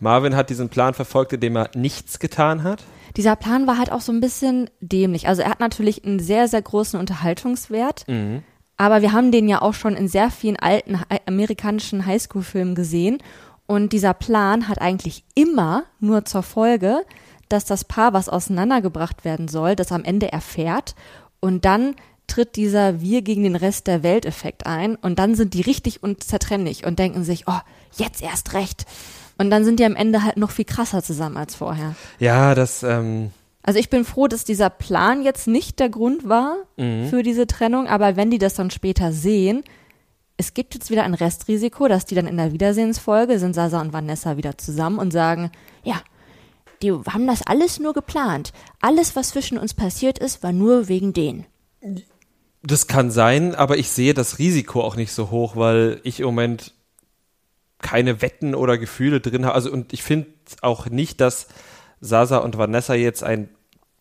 [0.00, 2.82] Marvin hat diesen Plan verfolgt, indem er nichts getan hat.
[3.16, 5.28] Dieser Plan war halt auch so ein bisschen dämlich.
[5.28, 8.42] Also er hat natürlich einen sehr, sehr großen Unterhaltungswert, Mhm.
[8.76, 13.18] aber wir haben den ja auch schon in sehr vielen alten hi- amerikanischen Highschool-Filmen gesehen.
[13.66, 17.04] Und dieser Plan hat eigentlich immer nur zur Folge,
[17.48, 20.94] dass das Paar, was auseinandergebracht werden soll, das am Ende erfährt
[21.40, 21.94] und dann
[22.26, 26.24] tritt dieser Wir gegen den Rest der Welt-Effekt ein und dann sind die richtig und
[26.24, 27.60] zertrennlich und denken sich, oh,
[27.96, 28.86] jetzt erst recht.
[29.38, 31.94] Und dann sind die am Ende halt noch viel krasser zusammen als vorher.
[32.18, 36.56] Ja, das, ähm, Also ich bin froh, dass dieser Plan jetzt nicht der Grund war
[37.10, 39.62] für diese Trennung, aber wenn die das dann später sehen,
[40.42, 43.92] es gibt jetzt wieder ein Restrisiko, dass die dann in der Wiedersehensfolge sind Sasa und
[43.92, 45.52] Vanessa wieder zusammen und sagen,
[45.84, 46.02] ja,
[46.82, 48.52] die haben das alles nur geplant.
[48.80, 51.46] Alles, was zwischen uns passiert ist, war nur wegen denen.
[52.64, 56.26] das kann sein, aber ich sehe das Risiko auch nicht so hoch, weil ich im
[56.26, 56.74] Moment
[57.80, 59.54] keine Wetten oder Gefühle drin habe.
[59.54, 60.26] Also, und ich finde
[60.60, 61.46] auch nicht, dass
[62.00, 63.48] Sasa und Vanessa jetzt ein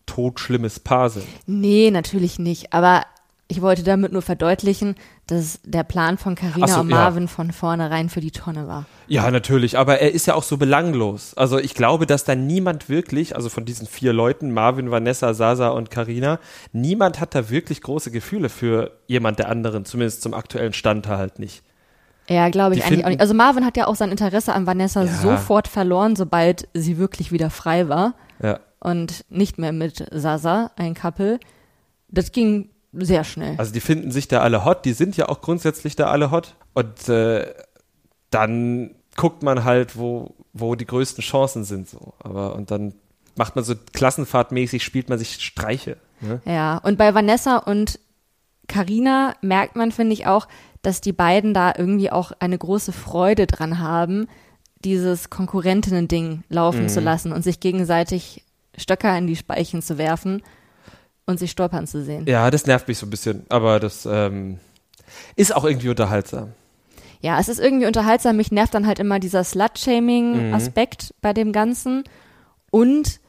[0.08, 1.28] totschlimmes Paar sind.
[1.46, 2.74] Nee, natürlich nicht.
[2.74, 3.06] Aber
[3.52, 4.96] ich wollte damit nur verdeutlichen,
[5.28, 6.96] dass der Plan von Carina so, und ja.
[6.96, 8.86] Marvin von vornherein für die Tonne war.
[9.08, 11.34] Ja, natürlich, aber er ist ja auch so belanglos.
[11.36, 15.68] Also ich glaube, dass da niemand wirklich, also von diesen vier Leuten, Marvin, Vanessa, Sasa
[15.68, 16.40] und Karina,
[16.72, 21.38] niemand hat da wirklich große Gefühle für jemand der anderen, zumindest zum aktuellen Stand halt
[21.38, 21.62] nicht.
[22.30, 23.20] Ja, glaube ich Die eigentlich auch nicht.
[23.20, 25.12] Also Marvin hat ja auch sein Interesse an Vanessa Ja.
[25.12, 28.62] sofort verloren, sobald sie wirklich wieder frei war Ja.
[28.80, 31.38] und nicht mehr mit Sasa, ein Couple.
[32.08, 33.56] Das ging sehr schnell.
[33.58, 36.56] Also die finden sich da alle hot, die sind ja auch grundsätzlich da alle hot.
[36.74, 37.54] Und äh,
[38.30, 41.90] dann guckt man halt, wo, wo die größten Chancen sind.
[41.90, 42.14] So.
[42.20, 42.94] Aber und dann
[43.36, 45.98] macht man so klassenfahrtmäßig, spielt man sich Streiche.
[46.22, 46.42] Ne?
[46.46, 48.00] Ja, und bei Vanessa und
[48.68, 50.48] Carina merkt man, finde ich auch,
[50.82, 54.28] dass die beiden da irgendwie auch eine große Freude dran haben,
[54.84, 56.90] dieses Konkurrentinnen-Ding laufen Mhm.
[56.90, 58.44] zu lassen und sich gegenseitig
[58.78, 60.42] Stöcker in die Speichen zu werfen
[61.32, 62.26] und sich stolpern zu sehen.
[62.28, 64.60] Ja, das nervt mich so ein bisschen, aber das ähm,
[65.36, 66.52] ist auch irgendwie unterhaltsam.
[67.22, 68.38] Ja, es ist irgendwie unterhaltsam.
[68.38, 69.46] Mich nervt dann halt immer dieser Mhm.
[69.46, 72.04] Slut-Shaming-Aspekt bei dem Ganzen.
[72.72, 73.20] Und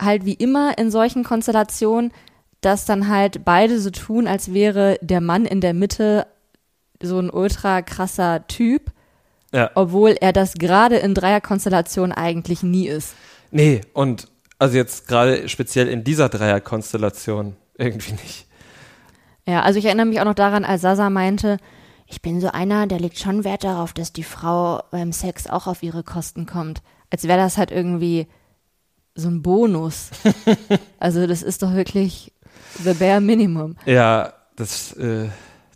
[0.00, 2.12] halt wie immer in solchen Konstellationen,
[2.60, 6.26] dass dann halt beide so tun, als wäre der Mann in der Mitte
[7.02, 8.92] so ein ultra krasser Typ,
[9.52, 9.70] Ja.
[9.74, 13.14] obwohl er das gerade in Dreierkonstellationen eigentlich nie ist.
[13.50, 14.28] Nee, und
[14.62, 18.46] also jetzt gerade speziell in dieser Dreierkonstellation irgendwie nicht.
[19.44, 21.56] Ja, also ich erinnere mich auch noch daran, als Sasa meinte,
[22.06, 25.66] ich bin so einer, der legt schon Wert darauf, dass die Frau beim Sex auch
[25.66, 26.80] auf ihre Kosten kommt.
[27.10, 28.28] Als wäre das halt irgendwie
[29.16, 30.10] so ein Bonus.
[31.00, 32.32] also das ist doch wirklich
[32.84, 33.74] the bare minimum.
[33.84, 35.28] Ja, das, äh,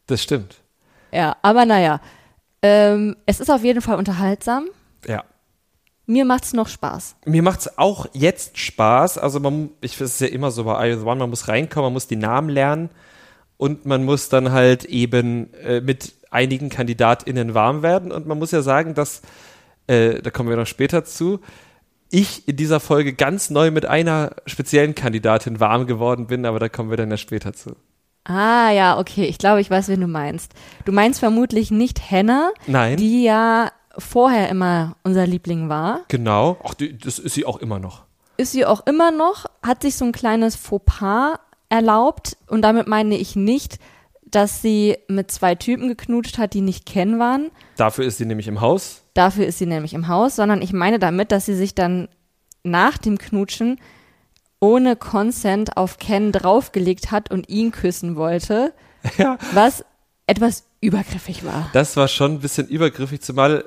[0.07, 0.61] das stimmt.
[1.11, 2.01] Ja, aber naja,
[2.63, 4.69] ähm, es ist auf jeden Fall unterhaltsam.
[5.09, 5.25] Ja.
[6.07, 7.17] Mir macht's noch Spaß.
[7.25, 9.19] Mir macht's auch jetzt Spaß.
[9.19, 11.87] Also man, ich finde es ist ja immer so bei iOS One, man muss reinkommen,
[11.87, 12.91] man muss die Namen lernen
[13.57, 18.13] und man muss dann halt eben äh, mit einigen KandidatInnen warm werden.
[18.13, 19.23] Und man muss ja sagen, dass,
[19.89, 21.41] äh, da kommen wir noch später zu,
[22.11, 26.69] ich in dieser Folge ganz neu mit einer speziellen Kandidatin warm geworden bin, aber da
[26.69, 27.75] kommen wir dann ja später zu.
[28.25, 30.53] Ah ja, okay, ich glaube, ich weiß, wen du meinst.
[30.85, 32.97] Du meinst vermutlich nicht Hannah, Nein.
[32.97, 36.01] die ja vorher immer unser Liebling war.
[36.09, 36.57] Genau.
[36.65, 38.05] Ach, die, das ist sie auch immer noch.
[38.37, 43.17] ist sie auch immer noch, hat sich so ein kleines Fauxpas erlaubt und damit meine
[43.17, 43.79] ich nicht,
[44.25, 47.51] dass sie mit zwei Typen geknutscht hat, die nicht kennen waren.
[47.77, 49.03] Dafür ist sie nämlich im Haus.
[49.15, 52.09] Dafür ist sie nämlich im Haus, sondern ich meine damit, dass sie sich dann
[52.65, 53.81] nach dem Knutschen
[54.61, 58.73] ohne Consent auf Ken draufgelegt hat und ihn küssen wollte,
[59.17, 59.39] Ja.
[59.53, 59.85] was
[60.27, 61.71] etwas übergriffig war.
[61.73, 63.65] Das war schon ein bisschen übergriffig, zumal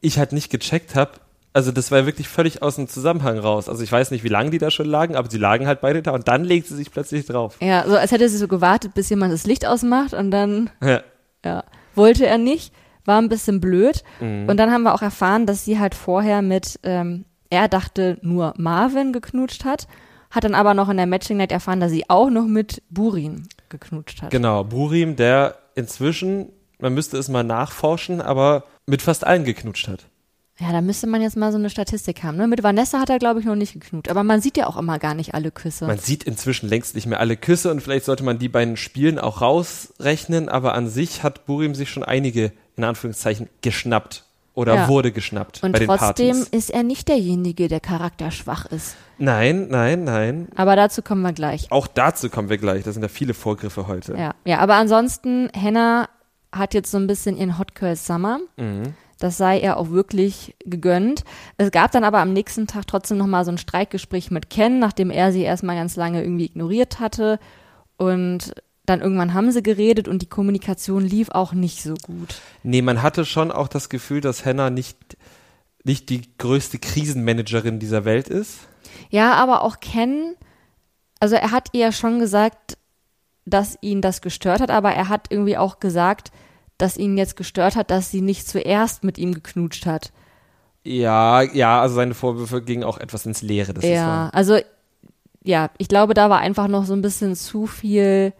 [0.00, 1.12] ich halt nicht gecheckt habe.
[1.52, 3.68] Also das war wirklich völlig aus dem Zusammenhang raus.
[3.68, 6.02] Also ich weiß nicht, wie lange die da schon lagen, aber sie lagen halt beide
[6.02, 7.56] da und dann legt sie sich plötzlich drauf.
[7.60, 11.02] Ja, so als hätte sie so gewartet, bis jemand das Licht ausmacht und dann Ja.
[11.44, 12.72] Ja, wollte er nicht,
[13.04, 14.02] war ein bisschen blöd.
[14.20, 14.48] Mhm.
[14.48, 18.54] Und dann haben wir auch erfahren, dass sie halt vorher mit, ähm, er dachte nur
[18.56, 19.88] Marvin geknutscht hat,
[20.30, 23.48] hat dann aber noch in der Matching Night erfahren, dass sie auch noch mit Burin
[23.68, 24.30] geknutscht hat.
[24.30, 26.50] Genau, Burim, der inzwischen,
[26.80, 30.06] man müsste es mal nachforschen, aber mit fast allen geknutscht hat.
[30.60, 32.36] Ja, da müsste man jetzt mal so eine Statistik haben.
[32.36, 32.48] Ne?
[32.48, 34.10] Mit Vanessa hat er, glaube ich, noch nicht geknutscht.
[34.10, 35.86] Aber man sieht ja auch immer gar nicht alle Küsse.
[35.86, 39.20] Man sieht inzwischen längst nicht mehr alle Küsse und vielleicht sollte man die beiden Spielen
[39.20, 44.88] auch rausrechnen, aber an sich hat Burim sich schon einige, in Anführungszeichen, geschnappt oder Ja.
[44.88, 46.48] wurde geschnappt Und bei den trotzdem Partys.
[46.48, 48.96] ist er nicht derjenige, der charakterschwach ist.
[49.18, 50.48] Nein, nein, nein.
[50.56, 51.70] Aber dazu kommen wir gleich.
[51.70, 52.82] Auch dazu kommen wir gleich.
[52.82, 54.16] Da sind ja viele Vorgriffe heute.
[54.16, 56.08] Ja, ja, aber ansonsten, Hannah
[56.58, 58.40] hat jetzt so ein bisschen ihren Hot Girl Summer.
[58.56, 58.94] Mhm.
[59.18, 61.24] Das sei ihr auch wirklich gegönnt.
[61.56, 65.10] Es gab dann aber am nächsten Tag trotzdem nochmal so ein Streitgespräch mit Ken, nachdem
[65.10, 67.40] er sie erstmal ganz lange irgendwie ignoriert hatte.
[67.96, 68.54] Und
[68.86, 72.40] dann irgendwann haben sie geredet und die Kommunikation lief auch nicht so gut.
[72.62, 75.16] Nee, man hatte schon auch das Gefühl, dass Hannah nicht,
[75.84, 78.60] nicht die größte Krisenmanagerin dieser Welt ist.
[79.10, 80.36] Ja, aber auch Ken,
[81.20, 82.78] also er hat ihr schon gesagt,
[83.44, 86.30] dass ihn das gestört hat, aber er hat irgendwie auch gesagt,
[86.78, 90.12] dass ihn jetzt gestört hat, dass sie nicht zuerst mit ihm geknutscht hat.
[90.84, 93.74] Ja, ja, also seine Vorwürfe gingen auch etwas ins Leere.
[93.74, 94.58] Das ja, also
[95.42, 98.32] ja, ich glaube, da war einfach noch so ein bisschen zu viel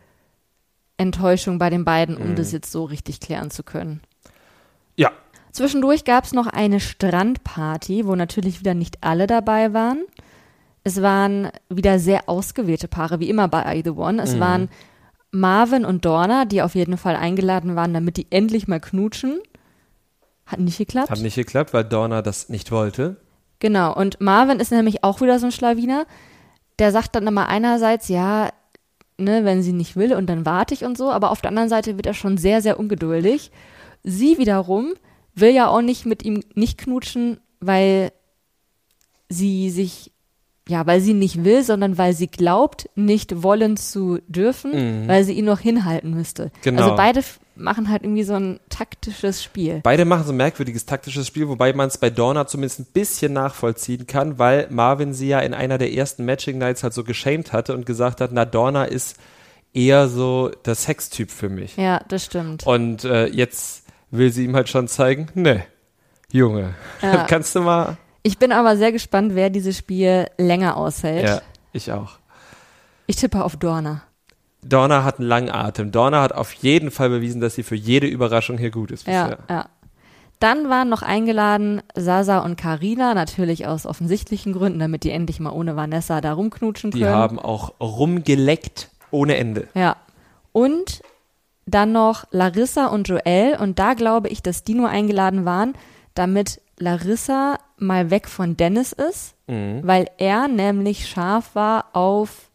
[0.96, 2.36] Enttäuschung bei den beiden, um Mhm.
[2.36, 4.00] das jetzt so richtig klären zu können.
[4.96, 5.12] Ja,
[5.52, 10.04] Zwischendurch gab es noch eine Strandparty, wo natürlich wieder nicht alle dabei waren.
[10.84, 14.22] Es waren wieder sehr ausgewählte Paare, wie immer bei The One.
[14.22, 14.40] Es Mhm.
[14.40, 14.68] waren
[15.30, 19.40] Marvin und Dorna, die auf jeden Fall eingeladen waren, damit die endlich mal knutschen.
[20.46, 21.10] Hat nicht geklappt.
[21.10, 23.16] hat nicht geklappt, weil Dorna das nicht wollte.
[23.58, 26.06] Genau, und Marvin ist nämlich auch wieder so ein Schlawiner.
[26.78, 28.50] Der sagt dann immer einerseits, ja,
[29.18, 31.68] ne, wenn sie nicht will und dann warte ich und so, aber auf der anderen
[31.68, 33.50] Seite wird er schon sehr, sehr ungeduldig.
[34.04, 34.94] Sie wiederum
[35.34, 38.12] will ja auch nicht mit ihm nicht knutschen, weil
[39.28, 40.12] sie sich,
[40.68, 45.32] ja, weil sie nicht will, sondern weil sie glaubt, nicht wollen zu dürfen, weil sie
[45.32, 46.50] ihn noch hinhalten müsste.
[46.62, 46.82] Genau.
[46.82, 47.22] Also beide
[47.56, 49.80] machen halt irgendwie so ein taktisches Spiel.
[49.82, 53.32] Beide machen so ein merkwürdiges taktisches Spiel, wobei man es bei Dorna zumindest ein bisschen
[53.32, 57.52] nachvollziehen kann, weil Marvin sie ja in einer der ersten Matching Nights halt so geschämt
[57.52, 59.16] hatte und gesagt hat, na, Dorna ist
[59.72, 61.76] eher so der Sextyp für mich.
[61.76, 62.66] Ja, das stimmt.
[62.66, 65.64] Und äh, jetzt will sie ihm halt schon zeigen, ne,
[66.30, 67.24] Junge, Ja.
[67.28, 67.96] kannst du mal.
[68.28, 71.24] Ich bin aber sehr gespannt, wer dieses Spiel länger aushält.
[71.26, 71.40] Ja,
[71.72, 72.18] ich auch.
[73.06, 74.02] Ich tippe auf Dorna.
[74.62, 75.92] Dorna hat einen langen Atem.
[75.92, 79.24] Dorna hat auf jeden Fall bewiesen, dass sie für jede Überraschung hier gut ist Ja,
[79.28, 79.38] bisher.
[79.48, 79.68] ja.
[80.40, 85.52] Dann waren noch eingeladen Sasa und Karina, natürlich aus offensichtlichen Gründen, damit die endlich mal
[85.52, 87.14] ohne Vanessa da rumknutschen Die können.
[87.14, 89.68] haben auch rumgeleckt ohne Ende.
[89.72, 89.96] Ja.
[90.52, 91.00] Und
[91.64, 93.56] dann noch Larissa und Joel.
[93.58, 95.72] Und da glaube ich, dass die nur eingeladen waren,
[96.12, 99.80] damit Larissa mal weg von Dennis ist, Mhm.
[99.84, 102.48] weil er nämlich scharf war auf,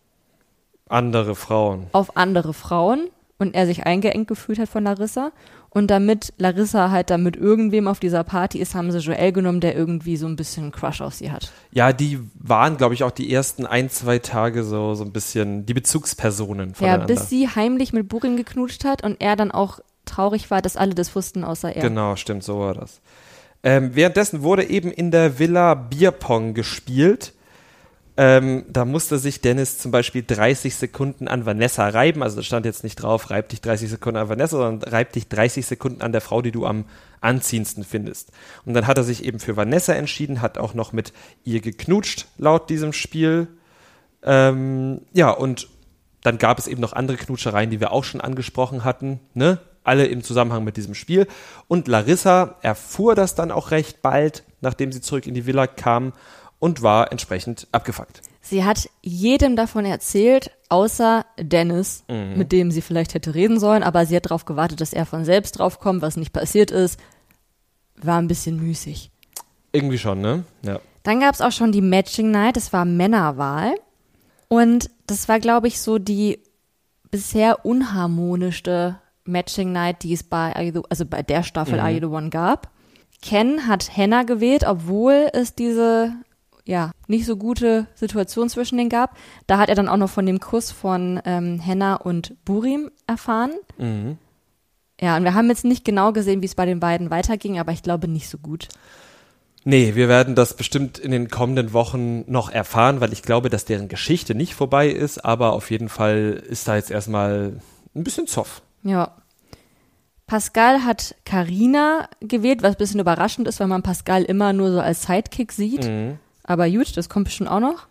[0.90, 1.88] Andere Frauen.
[1.92, 3.10] auf andere Frauen
[3.40, 5.32] und er sich eingeengt gefühlt hat von Larissa.
[5.72, 9.60] Und damit Larissa halt dann mit irgendwem auf dieser Party ist, haben sie Joel genommen,
[9.60, 11.52] der irgendwie so ein bisschen einen Crush auf sie hat.
[11.72, 15.66] Ja, die waren, glaube ich, auch die ersten ein, zwei Tage so, so ein bisschen
[15.66, 17.08] die Bezugspersonen Ja, voneinander.
[17.08, 20.94] bis sie heimlich mit Burin geknutscht hat und er dann auch traurig war, dass alle
[20.94, 21.82] das wussten, außer er.
[21.82, 23.02] Genau, stimmt, so war das.
[23.64, 27.34] Ähm, währenddessen wurde eben in der Villa Bierpong gespielt.
[28.16, 32.22] Ähm, da musste sich Dennis zum Beispiel 30 Sekunden an Vanessa reiben.
[32.22, 35.30] Also da stand jetzt nicht drauf, reib dich 30 Sekunden an Vanessa, sondern reib dich
[35.30, 36.86] 30 Sekunden an der Frau, die du am
[37.22, 38.32] anziehendsten findest.
[38.66, 41.12] Und dann hat er sich eben für Vanessa entschieden, hat auch noch mit
[41.44, 43.48] ihr geknutscht, laut diesem Spiel.
[44.22, 45.70] Ähm, ja, und
[46.22, 49.60] dann gab es eben noch andere Knutschereien, die wir auch schon angesprochen hatten, ne?
[49.84, 51.28] Alle im Zusammenhang mit diesem Spiel.
[51.68, 56.14] Und Larissa erfuhr das dann auch recht bald, nachdem sie zurück in die Villa kam
[56.60, 58.22] und war entsprechend abgefuckt.
[58.42, 62.38] Sie hat jedem davon erzählt, außer Dennis, Mhm.
[62.38, 65.26] mit dem sie vielleicht hätte reden sollen, aber sie hat darauf gewartet, dass er von
[65.26, 67.00] selbst draufkommt, was nicht passiert ist.
[67.98, 69.12] War ein bisschen müßig.
[69.72, 70.44] Irgendwie schon, ne?
[70.64, 70.80] Ja.
[71.04, 73.76] Dann gab es auch schon die Matching Night, das war Männerwahl.
[74.48, 76.40] Und das war, glaube ich, so die
[77.12, 82.06] bisher unharmonischste Matching Night, die es bei, the- also bei der Staffel Are You the
[82.06, 82.70] One gab.
[83.22, 86.12] Ken hat Hannah gewählt, obwohl es diese
[86.66, 89.16] ja nicht so gute Situation zwischen denen gab.
[89.48, 93.52] Da hat er dann auch noch von dem Kuss von ähm, Hannah und Burim erfahren.
[93.78, 94.18] Mhm.
[95.02, 97.72] Ja, und wir haben jetzt nicht genau gesehen, wie es bei den beiden weiterging, aber
[97.74, 98.70] ich glaube nicht so gut.
[99.66, 103.64] Nee, wir werden das bestimmt in den kommenden Wochen noch erfahren, weil ich glaube, dass
[103.66, 107.60] deren Geschichte nicht vorbei ist, aber auf jeden Fall ist da jetzt erstmal
[107.96, 108.62] ein bisschen Zoff.
[108.84, 109.12] Ja.
[110.28, 114.80] Pascal hat Karina gewählt, was ein bisschen überraschend ist, weil man Pascal immer nur so
[114.80, 115.86] als Sidekick sieht.
[115.86, 116.18] Mhm.
[116.44, 117.88] Aber gut, das kommt bestimmt auch noch.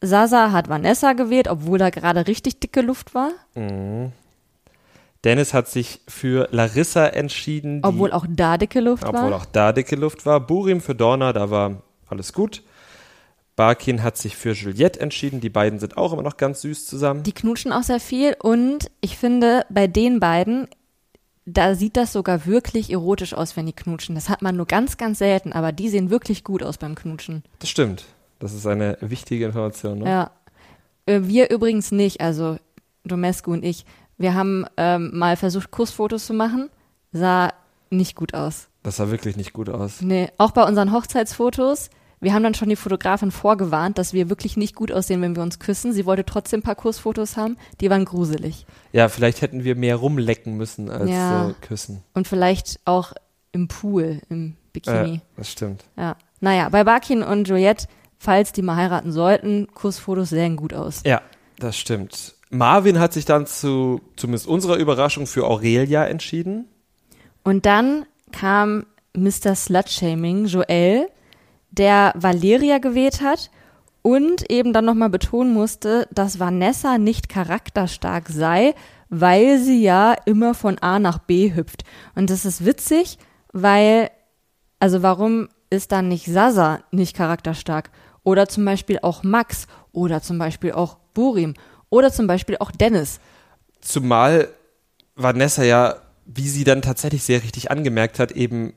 [0.00, 3.30] Sasa hat Vanessa gewählt, obwohl da gerade richtig dicke Luft war.
[5.24, 7.80] Dennis hat sich für Larissa entschieden.
[7.84, 9.36] Obwohl auch da dicke Luft Obwohl war.
[9.36, 10.40] auch da dicke Luft war.
[10.40, 12.62] Burim für Dorna, da war alles gut.
[13.56, 15.40] Barkin hat sich für Juliette entschieden.
[15.40, 17.22] Die beiden sind auch immer noch ganz süß zusammen.
[17.22, 20.68] Die knutschen auch sehr viel und ich finde, bei den beiden,
[21.44, 24.14] da sieht das sogar wirklich erotisch aus, wenn die knutschen.
[24.14, 27.42] Das hat man nur ganz, ganz selten, aber die sehen wirklich gut aus beim Knutschen.
[27.58, 28.04] Das stimmt.
[28.38, 29.98] Das ist eine wichtige Information.
[30.00, 30.08] Ne?
[30.08, 30.30] Ja.
[31.06, 32.56] Äh, Wir übrigens nicht, also
[33.04, 33.84] Domescu und ich.
[34.18, 36.70] Wir haben ähm, mal versucht, Kussfotos zu machen.
[37.12, 37.52] Sah
[37.90, 38.68] nicht gut aus.
[38.82, 40.00] Das sah wirklich nicht gut aus.
[40.00, 41.90] Nee, auch bei unseren Hochzeitsfotos.
[42.22, 45.42] Wir haben dann schon die Fotografin vorgewarnt, dass wir wirklich nicht gut aussehen, wenn wir
[45.42, 45.92] uns küssen.
[45.92, 47.56] Sie wollte trotzdem ein paar Kussfotos haben.
[47.80, 48.64] Die waren gruselig.
[48.92, 51.48] Ja, vielleicht hätten wir mehr rumlecken müssen als Ja.
[51.48, 52.04] so küssen.
[52.14, 53.12] Und vielleicht auch
[53.50, 55.16] im Pool, im Bikini.
[55.16, 55.84] Äh, das stimmt.
[55.96, 56.16] Ja.
[56.40, 57.86] Naja, bei Barkin und Juliette,
[58.18, 61.02] falls die mal heiraten sollten, Kussfotos sehen gut aus.
[61.04, 61.22] Ja,
[61.58, 62.36] das stimmt.
[62.50, 66.66] Marvin hat sich dann zu, zumindest unserer Überraschung, für Aurelia entschieden.
[67.42, 69.56] Und dann kam Mr.
[69.56, 71.08] Slutshaming, Joel,
[71.72, 73.50] der Valeria gewählt hat
[74.02, 78.74] und eben dann nochmal betonen musste, dass Vanessa nicht charakterstark sei,
[79.08, 81.84] weil sie ja immer von A nach B hüpft.
[82.14, 83.18] Und das ist witzig,
[83.52, 84.10] weil,
[84.78, 87.90] also warum ist dann nicht Sasa nicht charakterstark?
[88.24, 91.54] Oder zum Beispiel auch Max oder zum Beispiel auch Burim
[91.90, 93.20] oder zum Beispiel auch Dennis.
[93.80, 94.48] Zumal
[95.14, 98.74] Vanessa ja, wie sie dann tatsächlich sehr richtig angemerkt hat, eben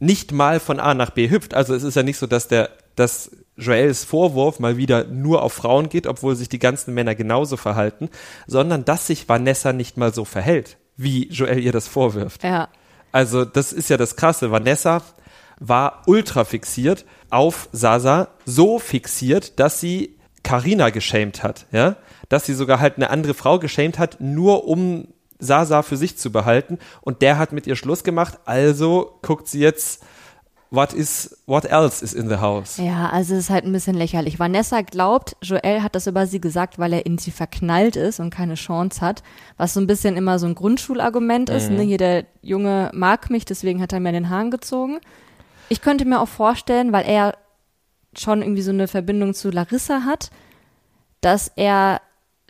[0.00, 1.54] nicht mal von A nach B hüpft.
[1.54, 5.52] Also es ist ja nicht so, dass der, dass Joels Vorwurf mal wieder nur auf
[5.52, 8.08] Frauen geht, obwohl sich die ganzen Männer genauso verhalten,
[8.46, 12.42] sondern dass sich Vanessa nicht mal so verhält, wie Joel ihr das vorwirft.
[12.42, 12.68] Ja.
[13.12, 14.50] Also das ist ja das Krasse.
[14.50, 15.02] Vanessa
[15.58, 21.96] war ultra fixiert auf Sasa, so fixiert, dass sie Karina geschämt hat, ja,
[22.30, 25.08] dass sie sogar halt eine andere Frau geschämt hat, nur um
[25.40, 26.78] Sasa für sich zu behalten.
[27.00, 28.38] Und der hat mit ihr Schluss gemacht.
[28.44, 30.02] Also guckt sie jetzt,
[30.70, 32.76] what is, what else is in the house?
[32.78, 34.38] Ja, also es ist halt ein bisschen lächerlich.
[34.38, 38.30] Vanessa glaubt, Joel hat das über sie gesagt, weil er in sie verknallt ist und
[38.30, 39.22] keine Chance hat,
[39.56, 41.70] was so ein bisschen immer so ein Grundschulargument ist.
[41.70, 41.82] Ne?
[41.82, 45.00] Hier der Junge mag mich, deswegen hat er mir den Haaren gezogen.
[45.68, 47.34] Ich könnte mir auch vorstellen, weil er
[48.16, 50.30] schon irgendwie so eine Verbindung zu Larissa hat,
[51.20, 52.00] dass er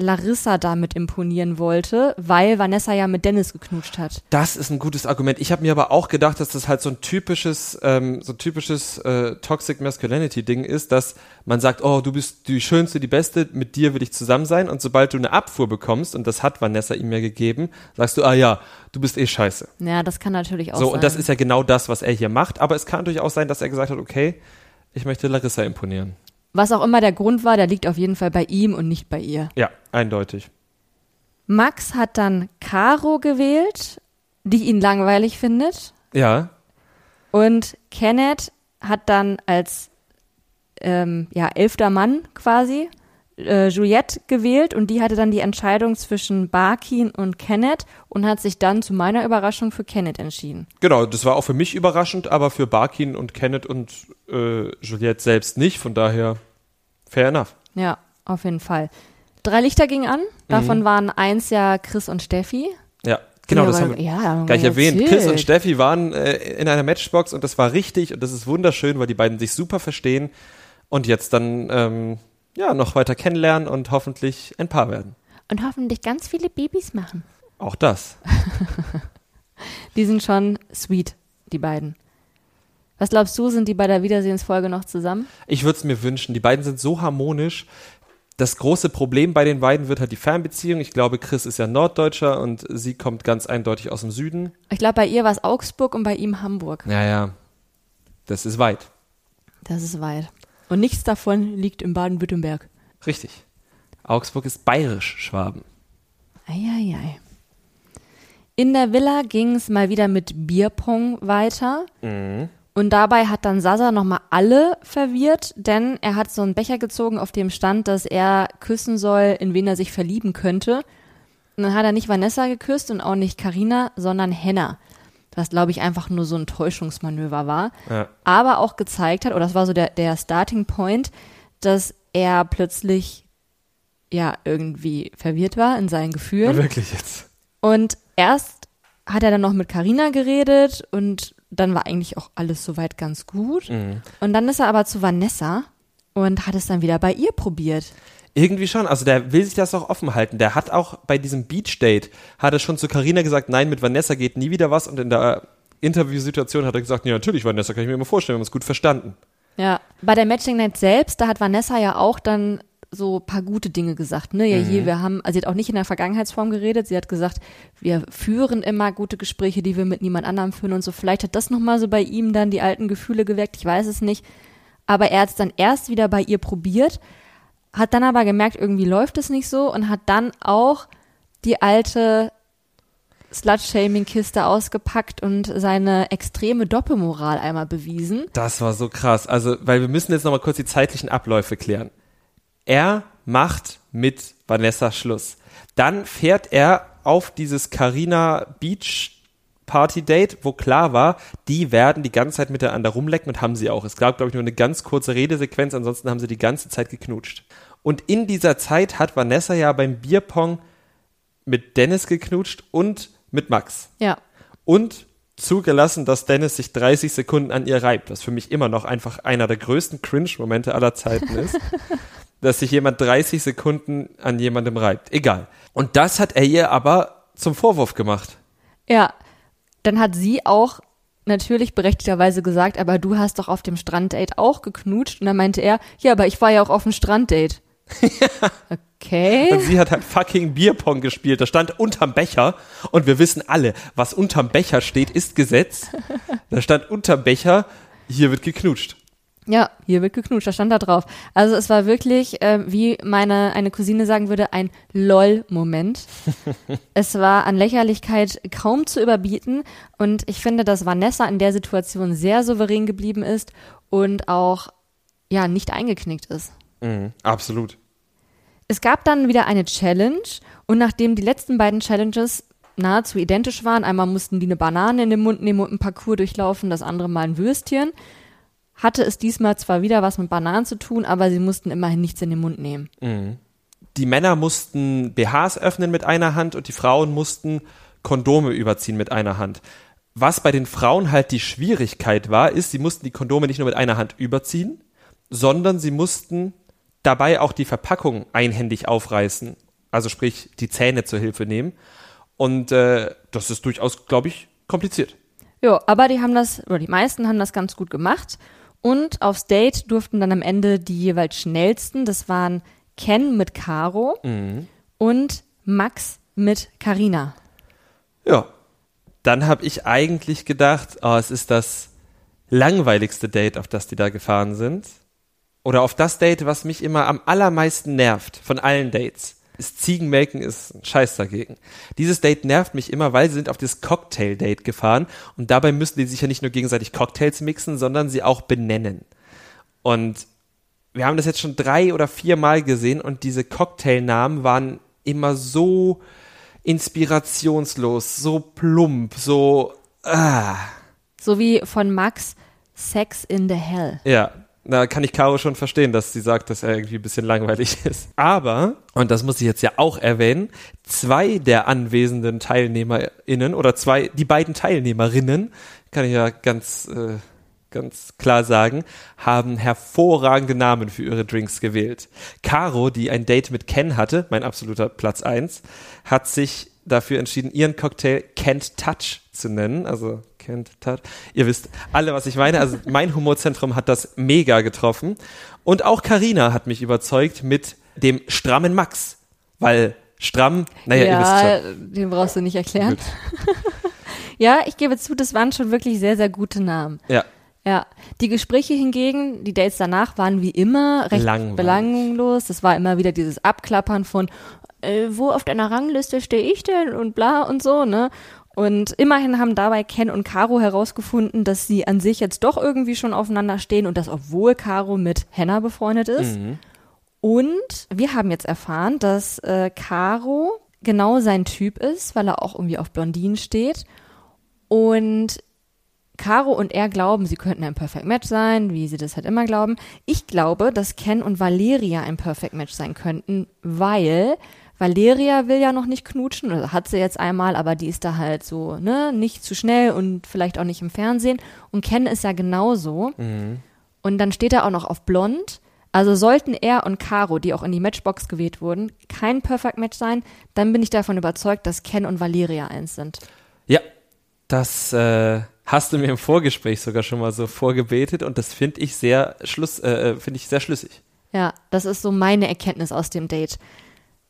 [0.00, 4.22] Larissa damit imponieren wollte, weil Vanessa ja mit Dennis geknutscht hat.
[4.30, 5.38] Das ist ein gutes Argument.
[5.40, 8.38] Ich habe mir aber auch gedacht, dass das halt so ein typisches, ähm, so ein
[8.38, 13.06] typisches äh, Toxic Masculinity Ding ist, dass man sagt, oh, du bist die Schönste, die
[13.06, 14.68] Beste, mit dir will ich zusammen sein.
[14.68, 18.24] Und sobald du eine Abfuhr bekommst, und das hat Vanessa ihm ja gegeben, sagst du,
[18.24, 18.60] ah ja,
[18.92, 19.68] du bist eh scheiße.
[19.78, 20.94] Ja, das kann natürlich auch So, sein.
[20.94, 22.60] und das ist ja genau das, was er hier macht.
[22.60, 24.36] Aber es kann natürlich auch sein, dass er gesagt hat, okay,
[24.92, 26.16] ich möchte Larissa imponieren.
[26.52, 29.08] Was auch immer der Grund war, der liegt auf jeden Fall bei ihm und nicht
[29.08, 29.48] bei ihr.
[29.56, 30.50] Ja, eindeutig.
[31.46, 34.00] Max hat dann Caro gewählt,
[34.44, 35.92] die ihn langweilig findet.
[36.12, 36.50] Ja,
[37.30, 39.90] Und Kenneth hat dann als
[40.80, 42.88] ähm, ja, elfter Mann quasi
[43.36, 48.40] äh, Juliette gewählt und die hatte dann die Entscheidung zwischen Barkin und Kenneth und hat
[48.40, 50.66] sich dann zu meiner Überraschung für Kenneth entschieden.
[50.80, 51.06] genau.
[51.06, 55.58] Das war auch für mich überraschend, aber für Barkin und Kenneth und äh, Juliette selbst
[55.58, 55.78] nicht.
[55.78, 56.36] Von daher,
[57.08, 57.54] fair enough.
[57.74, 58.90] Ja, auf jeden Fall.
[59.42, 60.20] Drei Lichter gingen an.
[60.48, 62.68] Davon waren eins ja Chris und Steffi.
[63.04, 65.00] Ja, genau, das ja, haben wir ja, haben wir erwähnt.
[65.00, 65.20] erzählt.
[65.20, 68.46] Chris und Steffi waren äh, in einer Matchbox und das war richtig und das ist
[68.46, 70.30] wunderschön, weil die beiden sich super verstehen
[70.88, 72.18] und jetzt dann ähm,
[72.56, 75.14] ja noch weiter kennenlernen und hoffentlich ein Paar werden.
[75.50, 77.22] Und hoffentlich ganz viele Babys machen.
[77.58, 78.18] Auch das.
[79.96, 81.16] Die sind schon sweet,
[81.52, 81.96] die beiden.
[83.00, 85.26] Was glaubst du, sind die bei der Wiedersehensfolge noch zusammen?
[85.46, 86.34] Ich würde es mir wünschen.
[86.34, 87.64] Die beiden sind so harmonisch.
[88.36, 90.80] Das große Problem bei den beiden wird halt die Fernbeziehung.
[90.80, 94.52] Ich glaube, Chris ist ja Norddeutscher und sie kommt ganz eindeutig aus dem Süden.
[94.70, 96.84] Ich glaube, bei ihr war es Augsburg und bei ihm Hamburg.
[96.86, 97.30] Ja, ja.
[98.26, 98.90] Das ist weit.
[99.64, 100.28] Das ist weit.
[100.68, 102.68] Und nichts davon liegt in Baden-Württemberg.
[103.06, 103.30] Richtig.
[104.02, 105.64] Augsburg ist bayerisch, Schwaben.
[106.46, 107.18] Eieiei.
[108.56, 111.86] In der Villa ging es mal wieder mit Bierpong weiter.
[112.80, 117.18] Und dabei hat dann Sasa nochmal alle verwirrt, denn er hat so einen Becher gezogen,
[117.18, 120.82] auf dem stand, dass er küssen soll, in wen er sich verlieben könnte.
[121.58, 124.78] Und dann hat er nicht Vanessa geküsst und auch nicht Karina, sondern Henna.
[125.34, 127.72] Was, glaube ich, einfach nur so ein Täuschungsmanöver war.
[127.90, 128.08] Ja.
[128.24, 131.10] Aber auch gezeigt hat, oder das war so der, der Starting Point,
[131.60, 133.26] dass er plötzlich
[134.10, 136.56] ja irgendwie verwirrt war in seinen Gefühlen.
[136.56, 137.28] Wirklich jetzt.
[137.60, 138.68] Und erst
[139.04, 143.26] hat er dann noch mit Karina geredet und dann war eigentlich auch alles soweit ganz
[143.26, 143.68] gut.
[143.68, 144.02] Mhm.
[144.20, 145.64] Und dann ist er aber zu Vanessa
[146.14, 147.92] und hat es dann wieder bei ihr probiert.
[148.34, 148.86] Irgendwie schon.
[148.86, 150.38] Also der will sich das auch offen halten.
[150.38, 153.82] Der hat auch bei diesem Beach Date, hat er schon zu Carina gesagt, nein, mit
[153.82, 154.86] Vanessa geht nie wieder was.
[154.86, 155.42] Und in der
[155.80, 158.52] Interviewsituation hat er gesagt, ja, natürlich, Vanessa, kann ich mir immer vorstellen, wir haben uns
[158.52, 159.14] gut verstanden.
[159.56, 163.42] Ja, bei der Matching Night selbst, da hat Vanessa ja auch dann so ein paar
[163.42, 164.34] gute Dinge gesagt.
[164.34, 164.46] Ne?
[164.46, 166.88] Ja, hier, wir haben, also sie hat auch nicht in der Vergangenheitsform geredet.
[166.88, 167.38] Sie hat gesagt,
[167.80, 170.90] wir führen immer gute Gespräche, die wir mit niemand anderem führen und so.
[170.90, 173.56] Vielleicht hat das nochmal so bei ihm dann die alten Gefühle geweckt.
[173.56, 174.24] Ich weiß es nicht.
[174.86, 176.98] Aber er hat es dann erst wieder bei ihr probiert,
[177.72, 180.88] hat dann aber gemerkt, irgendwie läuft es nicht so und hat dann auch
[181.44, 182.32] die alte
[183.32, 188.24] Slut-Shaming-Kiste ausgepackt und seine extreme Doppelmoral einmal bewiesen.
[188.32, 189.28] Das war so krass.
[189.28, 191.90] Also, weil wir müssen jetzt nochmal kurz die zeitlichen Abläufe klären.
[192.70, 195.38] Er macht mit Vanessa Schluss.
[195.74, 199.24] Dann fährt er auf dieses Carina Beach
[199.66, 201.16] Party Date, wo klar war,
[201.48, 203.82] die werden die ganze Zeit miteinander rumlecken und haben sie auch.
[203.84, 206.90] Es gab, glaube ich, nur eine ganz kurze Redesequenz, ansonsten haben sie die ganze Zeit
[206.90, 207.44] geknutscht.
[207.82, 210.60] Und in dieser Zeit hat Vanessa ja beim Bierpong
[211.44, 214.16] mit Dennis geknutscht und mit Max Ja,
[214.64, 215.06] und
[215.36, 219.18] zugelassen, dass Dennis sich 30 Sekunden an ihr reibt, was für mich immer noch einfach
[219.18, 221.58] einer der größten Cringe-Momente aller Zeiten ist,
[222.40, 225.12] dass sich jemand 30 Sekunden an jemandem reibt.
[225.12, 225.46] Egal.
[225.72, 228.36] Und das hat er ihr aber zum Vorwurf gemacht.
[228.88, 229.12] Ja,
[229.82, 230.80] dann hat sie auch
[231.26, 235.20] natürlich berechtigterweise gesagt, aber du hast doch auf dem Stranddate auch geknutscht.
[235.20, 237.56] Und dann meinte er, ja, aber ich war ja auch auf dem Stranddate.
[239.02, 239.50] Okay.
[239.50, 241.40] Und sie hat halt fucking Bierpong gespielt.
[241.40, 242.54] Das stand unterm Becher.
[242.90, 245.86] Und wir wissen alle, was unterm Becher steht, ist Gesetz.
[246.50, 247.64] Da stand unterm Becher,
[248.08, 248.96] hier wird geknutscht.
[249.50, 251.04] Ja, hier wird geknutscht, da stand da drauf.
[251.34, 256.06] Also es war wirklich, äh, wie meine eine Cousine sagen würde, ein LOL-Moment.
[256.94, 259.64] es war an Lächerlichkeit kaum zu überbieten
[259.98, 263.52] und ich finde, dass Vanessa in der Situation sehr souverän geblieben ist
[263.88, 264.68] und auch
[265.32, 266.52] ja nicht eingeknickt ist.
[266.80, 267.76] Mhm, absolut.
[268.68, 270.22] Es gab dann wieder eine Challenge
[270.66, 272.44] und nachdem die letzten beiden Challenges
[272.76, 276.18] nahezu identisch waren, einmal mussten die eine Banane in den Mund nehmen und ein Parcours
[276.18, 277.92] durchlaufen, das andere mal ein Würstchen,
[278.80, 282.20] hatte es diesmal zwar wieder was mit Bananen zu tun, aber sie mussten immerhin nichts
[282.22, 282.88] in den Mund nehmen.
[283.96, 287.60] die Männer mussten BHs öffnen mit einer Hand und die Frauen mussten
[288.02, 289.60] Kondome überziehen mit einer Hand.
[290.14, 293.66] Was bei den Frauen halt die Schwierigkeit war, ist, sie mussten die Kondome nicht nur
[293.66, 294.82] mit einer Hand überziehen,
[295.28, 296.52] sondern sie mussten
[297.02, 299.56] dabei auch die Verpackung einhändig aufreißen
[299.90, 301.72] Also sprich, die Zähne zur Hilfe nehmen.
[302.36, 305.16] Und äh, das ist durchaus, glaube ich, kompliziert.
[305.62, 308.38] Ja, aber die haben das, oder die meisten haben das ganz gut gemacht.
[308.82, 312.62] Und aufs Date durften dann am Ende die jeweils schnellsten, das waren
[312.96, 314.18] Ken mit Caro
[314.98, 317.34] und Max mit Karina.
[318.24, 318.46] Ja.
[319.22, 321.90] Dann habe ich eigentlich gedacht, oh, es ist das
[322.48, 324.88] langweiligste Date, auf das die da gefahren sind.
[325.62, 329.39] Oder auf das Date, was mich immer am allermeisten nervt von allen Dates.
[329.60, 331.56] Das Ziegenmelken ist ein Scheiß dagegen.
[331.98, 335.06] Dieses Date nervt mich immer, weil sie sind auf das Cocktail-Date gefahren
[335.36, 339.04] und dabei müssen die sich ja nicht nur gegenseitig Cocktails mixen, sondern sie auch benennen.
[339.82, 340.26] Und
[340.94, 345.36] wir haben das jetzt schon drei oder vier Mal gesehen und diese Cocktailnamen waren immer
[345.36, 346.00] so
[346.62, 350.56] inspirationslos, so plump, so ah.
[351.20, 352.34] So wie von Max
[352.74, 354.00] Sex in the Hell.
[354.04, 354.32] Ja,
[354.64, 357.78] da kann ich Caro schon verstehen, dass sie sagt, dass er irgendwie ein bisschen langweilig
[357.84, 358.10] ist.
[358.16, 360.50] Aber, und das muss ich jetzt ja auch erwähnen,
[360.82, 365.52] zwei der anwesenden TeilnehmerInnen oder zwei, die beiden Teilnehmerinnen,
[365.90, 367.16] kann ich ja ganz, äh,
[367.70, 368.84] ganz klar sagen,
[369.16, 372.08] haben hervorragende Namen für ihre Drinks gewählt.
[372.42, 375.62] Caro, die ein Date mit Ken hatte, mein absoluter Platz eins,
[376.04, 379.86] hat sich dafür entschieden, ihren Cocktail Can't Touch zu nennen.
[379.86, 381.00] Also Can't Touch.
[381.34, 382.60] Ihr wisst alle, was ich meine.
[382.60, 385.16] Also mein Humorzentrum hat das mega getroffen.
[385.64, 389.18] Und auch Karina hat mich überzeugt mit dem strammen Max.
[389.58, 391.92] Weil stramm, naja, ihr wisst ja, schon.
[391.92, 392.96] den brauchst du nicht erklären.
[394.40, 396.98] Ja, ich gebe zu, das waren schon wirklich sehr, sehr gute Namen.
[397.08, 397.24] Ja,
[397.66, 397.86] Ja,
[398.22, 401.56] die Gespräche hingegen, die Dates danach waren wie immer recht Langweilig.
[401.56, 402.46] belanglos.
[402.46, 404.30] Das war immer wieder dieses Abklappern von,
[404.80, 408.08] äh, wo auf deiner Rangliste stehe ich denn und bla und so, ne?
[408.56, 412.96] Und immerhin haben dabei Ken und Caro herausgefunden, dass sie an sich jetzt doch irgendwie
[412.96, 416.36] schon aufeinander stehen und das obwohl Caro mit Henna befreundet ist.
[417.20, 422.54] Und wir haben jetzt erfahren, dass äh, Caro genau sein Typ ist, weil er auch
[422.54, 423.84] irgendwie auf Blondinen steht.
[424.68, 425.38] Und
[426.16, 429.46] Caro und er glauben, sie könnten ein Perfect Match sein, wie sie das halt immer
[429.46, 429.76] glauben.
[430.06, 434.36] Ich glaube, dass Ken und Valeria ein Perfect Match sein könnten, weil
[434.80, 438.16] Valeria will ja noch nicht knutschen, oder hat sie jetzt einmal, aber die ist da
[438.16, 441.38] halt so, ne, nicht zu schnell und vielleicht auch nicht im Fernsehen.
[441.70, 443.12] Und Ken ist ja genauso.
[444.02, 445.60] Und dann steht er auch noch auf blond.
[445.92, 449.98] Also sollten er und Caro, die auch in die Matchbox gewählt wurden, kein Perfect Match
[449.98, 450.22] sein,
[450.54, 453.18] dann bin ich davon überzeugt, dass Ken und Valeria eins sind.
[453.66, 453.80] Ja,
[454.48, 458.80] das äh, hast du mir im Vorgespräch sogar schon mal so vorgebetet und das finde
[458.80, 461.02] ich sehr schluss, äh, finde ich sehr schlüssig.
[461.32, 463.58] Ja, das ist so meine Erkenntnis aus dem Date.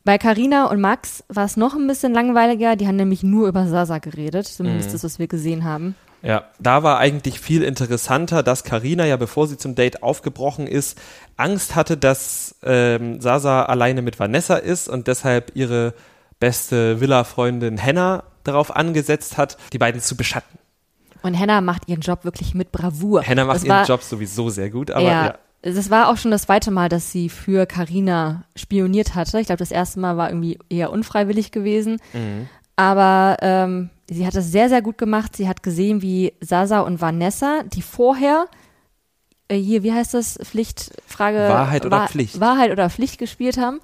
[0.05, 2.77] Bei Carina und Max war es noch ein bisschen langweiliger.
[2.77, 5.95] Die haben nämlich nur über Sasa geredet, zumindest das, was wir gesehen haben.
[6.23, 11.01] Ja, da war eigentlich viel interessanter, dass Karina ja, bevor sie zum Date aufgebrochen ist,
[11.37, 15.95] Angst hatte, dass ähm, Sasa alleine mit Vanessa ist und deshalb ihre
[16.39, 20.59] beste Villa-Freundin Henna darauf angesetzt hat, die beiden zu beschatten.
[21.23, 23.23] Und Henna macht ihren Job wirklich mit Bravour.
[23.23, 25.39] Henna macht das ihren war, Job sowieso sehr gut, aber ja, ja.
[25.63, 29.39] Das war auch schon das zweite Mal, dass sie für Carina spioniert hatte.
[29.41, 31.99] Ich glaube, das erste Mal war irgendwie eher unfreiwillig gewesen.
[32.15, 32.49] Mhm.
[32.77, 35.37] Aber ähm, sie hat das sehr, sehr gut gemacht.
[35.37, 38.47] Sie hat gesehen, wie Sasa und Vanessa, die vorher
[39.49, 42.41] äh, hier, wie heißt das, Pflichtfrage Wahrheit oder Pflicht.
[42.41, 43.81] Wahrheit oder Pflicht gespielt haben,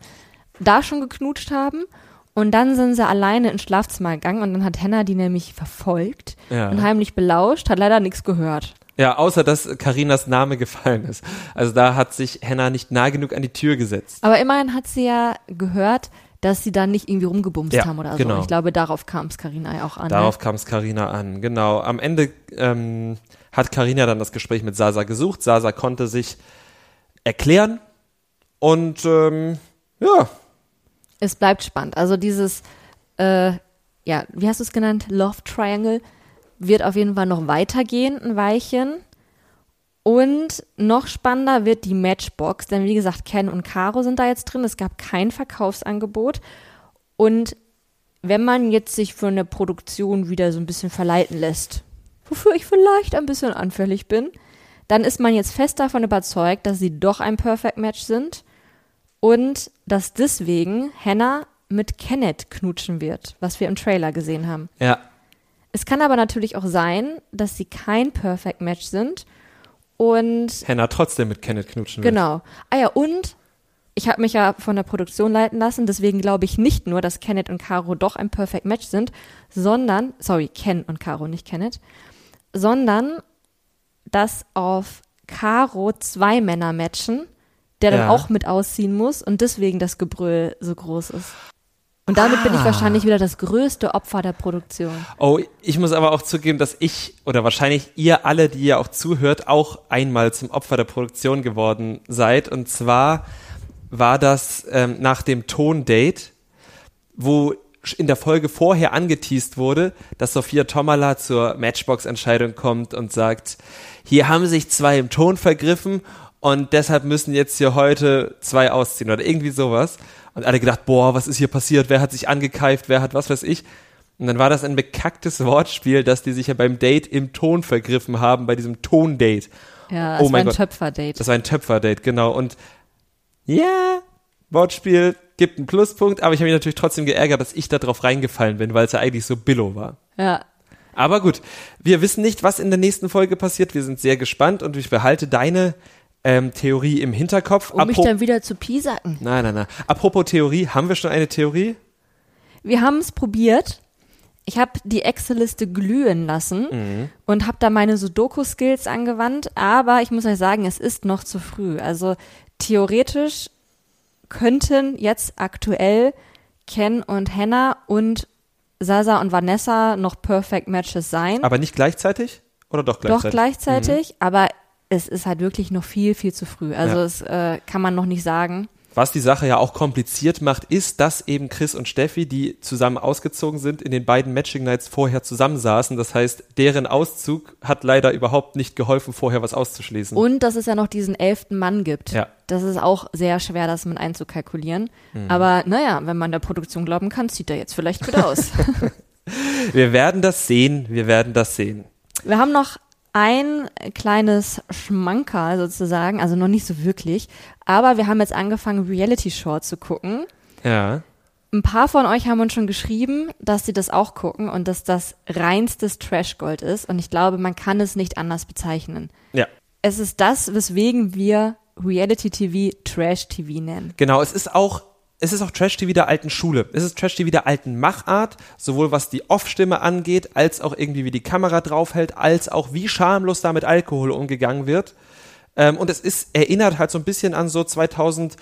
[0.58, 1.84] da schon geknutscht haben.
[2.32, 6.36] Und dann sind sie alleine ins Schlafzimmer gegangen und dann hat Henna die nämlich verfolgt
[6.50, 6.68] Ja.
[6.70, 8.74] und heimlich belauscht, hat leider nichts gehört.
[8.98, 11.22] Ja, außer dass Karinas Name gefallen ist.
[11.54, 14.24] Also da hat sich Henna nicht nah genug an die Tür gesetzt.
[14.24, 18.12] Aber immerhin hat sie ja gehört, dass sie da nicht irgendwie rumgebumst Ja, haben oder
[18.12, 18.18] so.
[18.18, 18.40] genau.
[18.40, 20.08] Ich glaube, darauf kam es Carina ja auch an.
[20.08, 21.80] Darauf kam es Karina an, genau.
[21.80, 23.18] Am Ende ähm,
[23.52, 25.42] hat Karina dann das Gespräch mit Sasa gesucht.
[25.42, 26.36] Sasa konnte sich
[27.24, 27.80] erklären
[28.60, 29.58] und ähm,
[30.00, 30.28] ja,
[31.20, 31.96] es bleibt spannend.
[31.96, 32.62] Also dieses,
[33.18, 33.52] äh,
[34.04, 35.06] ja, wie hast du es genannt?
[35.08, 36.00] Love Triangle
[36.58, 38.94] wird auf jeden Fall noch weitergehen, ein Weilchen.
[40.02, 44.44] Und noch spannender wird die Matchbox, denn wie gesagt, Ken und Caro sind da jetzt
[44.44, 44.62] drin.
[44.62, 46.40] Es gab kein Verkaufsangebot.
[47.16, 47.56] Und
[48.22, 51.82] wenn man jetzt sich für eine Produktion wieder so ein bisschen verleiten lässt,
[52.26, 54.30] wofür ich vielleicht ein bisschen anfällig bin,
[54.88, 58.44] dann ist man jetzt fest davon überzeugt, dass sie doch ein Perfect Match sind
[59.18, 64.68] und dass deswegen Hannah mit Kenneth knutschen wird, was wir im Trailer gesehen haben.
[64.78, 65.00] ja,
[65.76, 69.26] Es kann aber natürlich auch sein, dass sie kein Perfect Match sind
[69.98, 72.10] und Henna trotzdem mit Kenneth knutschen will.
[72.10, 72.40] genau.
[72.70, 73.36] Ah ja, und
[73.94, 77.20] ich habe mich ja von der Produktion leiten lassen, deswegen glaube ich nicht nur, dass
[77.20, 79.12] Kenneth und Caro doch ein Perfect Match sind,
[79.50, 81.78] sondern, sorry, Ken und Caro, nicht Kenneth,
[82.54, 83.18] sondern
[84.10, 87.26] dass auf Caro zwei Männer matchen,
[87.82, 88.08] der dann Ja.
[88.08, 91.32] auch mit ausziehen muss und deswegen das Gebrüll so groß ist.
[92.08, 92.66] Und damit bin ich Ah.
[92.66, 94.92] wahrscheinlich wieder das größte Opfer der Produktion.
[95.18, 98.86] Oh, ich muss aber auch zugeben, dass ich oder wahrscheinlich ihr alle, die ihr auch
[98.88, 102.48] zuhört, auch einmal zum Opfer der Produktion geworden seid.
[102.48, 103.26] Und zwar
[103.90, 106.22] war das ähm, nach dem Tondate,
[107.16, 107.54] wo
[107.98, 113.58] in der Folge vorher angeteased wurde, dass Sophia Tomala zur Matchbox-Entscheidung kommt und sagt,
[114.04, 116.02] hier haben sich zwei im Ton vergriffen
[116.38, 119.98] und deshalb müssen jetzt hier heute zwei ausziehen oder irgendwie sowas.
[120.36, 121.88] Und alle gedacht, boah, was ist hier passiert?
[121.88, 122.88] Wer hat sich angekeift?
[122.88, 123.64] Wer hat was weiß ich?
[124.18, 127.62] Und dann war das ein bekacktes Wortspiel, dass die sich ja beim Date im Ton
[127.62, 129.48] vergriffen haben, bei diesem Tondate.
[129.90, 130.54] Ja, Oh es war mein ein.
[130.54, 131.18] Töpferdate.
[131.18, 132.32] Das war ein Töpferdate, genau.
[132.32, 132.56] Und
[133.46, 134.00] ja,
[134.50, 138.04] Wortspiel gibt einen Pluspunkt, aber ich habe mich natürlich trotzdem geärgert, dass ich da drauf
[138.04, 139.96] reingefallen bin, weil es ja eigentlich so billo war.
[140.18, 140.44] Ja.
[140.94, 141.42] Aber gut,
[141.78, 143.74] wir wissen nicht, was in der nächsten Folge passiert.
[143.74, 145.74] Wir sind sehr gespannt und ich behalte deine
[146.26, 147.70] ähm, Theorie im Hinterkopf.
[147.70, 149.16] Um mich Apro- dann wieder zu piesacken.
[149.20, 149.66] nein, nein, nein.
[149.86, 151.76] Apropos Theorie, haben wir schon eine Theorie?
[152.62, 153.80] Wir haben es probiert.
[154.44, 157.08] Ich habe die Excel-Liste glühen lassen Mhm.
[157.26, 161.38] und habe da meine Sudoku-Skills angewandt, aber ich muss euch sagen, es ist noch zu
[161.40, 161.78] früh.
[161.78, 162.16] Also
[162.58, 163.50] theoretisch
[164.28, 166.12] könnten jetzt aktuell
[166.66, 168.26] Ken und Hannah und
[168.80, 171.42] Sasa und Vanessa noch Perfect Matches sein.
[171.44, 172.42] Aber nicht gleichzeitig?
[172.70, 173.24] Oder doch gleichzeitig?
[173.24, 174.48] Doch gleichzeitig, aber
[174.88, 176.74] es ist halt wirklich noch viel, viel zu früh.
[176.74, 177.04] Also Ja.
[177.04, 178.68] es äh, kann man noch nicht sagen.
[178.94, 182.96] Was die Sache ja auch kompliziert macht, ist, dass eben Chris und Steffi, die zusammen
[182.96, 185.98] ausgezogen sind, in den beiden Matching Nights vorher zusammensaßen.
[185.98, 190.16] Das heißt, deren Auszug hat leider überhaupt nicht geholfen, vorher was auszuschließen.
[190.16, 192.12] Und dass es ja noch diesen elften Mann gibt.
[192.12, 192.28] Ja.
[192.46, 194.88] Das ist auch sehr schwer, das mit einzukalkulieren.
[195.12, 195.26] Mhm.
[195.30, 198.50] Aber naja, wenn man der Produktion glauben kann, sieht er jetzt vielleicht gut aus.
[199.72, 201.84] Wir werden das sehen, wir werden das sehen.
[202.24, 202.76] Wir haben noch
[203.16, 207.30] ein kleines Schmankerl sozusagen, also noch nicht so wirklich.
[207.64, 210.26] Aber wir haben jetzt angefangen, Reality Short zu gucken.
[210.62, 211.02] Ja.
[211.50, 214.84] Ein paar von euch haben uns schon geschrieben, dass sie das auch gucken und dass
[214.84, 216.90] das reinstes Trash-Gold ist.
[216.90, 219.08] Und ich glaube, man kann es nicht anders bezeichnen.
[219.32, 219.46] Ja.
[219.80, 223.94] Es ist das, weswegen wir Reality TV Trash TV nennen.
[223.96, 224.82] Genau, es ist auch,
[225.18, 226.68] es ist auch Trash-TV der alten Schule.
[226.72, 231.10] Es ist Trash-TV der alten Machart, sowohl was die Off-Stimme angeht, als auch irgendwie wie
[231.10, 234.94] die Kamera draufhält, als auch wie schamlos da mit Alkohol umgegangen wird.
[235.56, 238.36] Ähm, und es ist, erinnert halt so ein bisschen an so 2005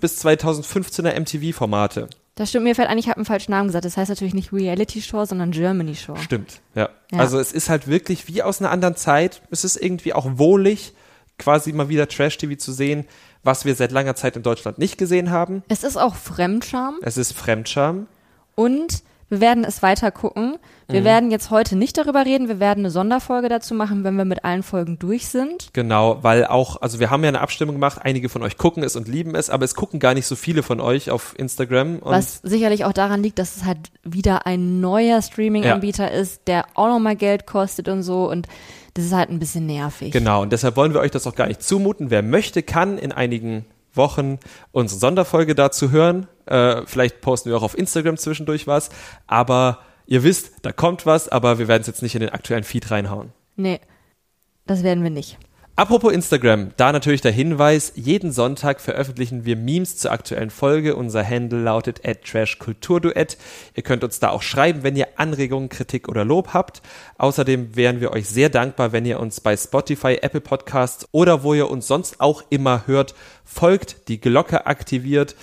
[0.00, 2.08] bis 2015er MTV-Formate.
[2.34, 3.84] Das stimmt, mir fällt ein, ich habe einen falschen Namen gesagt.
[3.84, 6.16] Das heißt natürlich nicht Reality Show, sondern Germany Show.
[6.16, 6.88] Stimmt, ja.
[7.12, 7.18] Ja.
[7.18, 9.42] Also es ist halt wirklich wie aus einer anderen Zeit.
[9.50, 10.94] Es ist irgendwie auch wohlig,
[11.38, 13.06] quasi mal wieder Trash-TV zu sehen,
[13.42, 15.62] was wir seit langer Zeit in Deutschland nicht gesehen haben.
[15.68, 18.06] Es ist auch Fremdscham Es ist Fremdscham.
[18.54, 20.56] und wir werden es weiter gucken.
[20.88, 22.48] Wir werden jetzt heute nicht darüber reden.
[22.48, 25.68] Wir werden eine Sonderfolge dazu machen, wenn wir mit allen Folgen durch sind.
[25.72, 28.96] Genau, weil auch, also wir haben ja eine Abstimmung gemacht, einige von euch gucken es
[28.96, 32.00] und lieben es, aber es gucken gar nicht so viele von euch auf Instagram.
[32.02, 36.88] Was sicherlich auch daran liegt, dass es halt wieder ein neuer Streaming-Anbieter ist, der auch
[36.88, 38.28] nochmal Geld kostet und so.
[38.28, 38.48] Und
[38.94, 40.12] das ist halt ein bisschen nervig.
[40.12, 42.10] genau, und deshalb wollen wir euch das auch gar nicht zumuten.
[42.10, 43.64] Wer möchte, kann in einigen
[43.94, 44.38] Wochen
[44.72, 46.26] unsere Sonderfolge dazu hören.
[46.46, 48.90] Äh, vielleicht posten wir auch auf Instagram zwischendurch was,
[49.26, 52.64] aber ihr wisst, da kommt was, aber wir werden es jetzt nicht in den aktuellen
[52.64, 53.32] Feed reinhauen.
[53.56, 53.80] Nee,
[54.66, 55.38] das werden wir nicht.
[55.76, 60.94] Apropos Instagram, da natürlich der Hinweis, jeden Sonntag veröffentlichen wir Memes zur aktuellen Folge.
[60.94, 63.38] Unser Handle lautet @trashkulturduett.
[63.74, 66.82] Ihr könnt uns da auch schreiben, wenn ihr Anregungen, Kritik oder Lob habt.
[67.16, 71.54] Außerdem wären wir euch sehr dankbar, wenn ihr uns bei Spotify, Apple Podcasts oder wo
[71.54, 73.14] ihr uns sonst auch immer hört,
[73.44, 75.34] folgt, die Glocke aktiviert,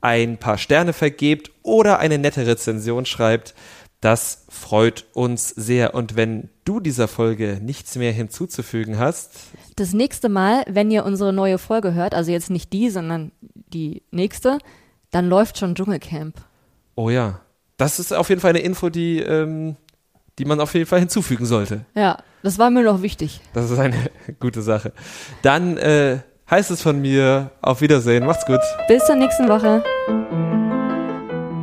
[0.00, 3.54] ein paar Sterne vergebt oder eine nette Rezension schreibt.
[4.02, 5.94] Das freut uns sehr.
[5.94, 9.30] Und wenn du dieser Folge nichts mehr hinzuzufügen hast,
[9.76, 14.02] Das nächste Mal, wenn ihr unsere neue Folge hört, also jetzt nicht die, sondern die
[14.10, 14.58] nächste,
[15.12, 16.34] dann läuft schon Dschungelcamp.
[16.96, 17.40] oh ja,
[17.76, 19.76] das ist auf jeden Fall eine Info, die, ähm,
[20.38, 21.84] die man auf jeden Fall hinzufügen sollte.
[21.94, 23.40] Ja, das war mir noch wichtig.
[23.54, 24.92] Das ist eine gute Sache.
[25.42, 26.18] Dann äh,
[26.50, 28.60] heißt es von mir, auf Wiedersehen, macht's gut.
[28.88, 29.82] Bis zur nächsten Woche.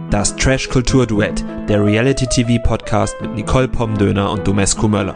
[0.09, 5.13] Das Trash Kultur Duett, der Reality TV Podcast mit Nicole Pomdöner und Domescu Möller.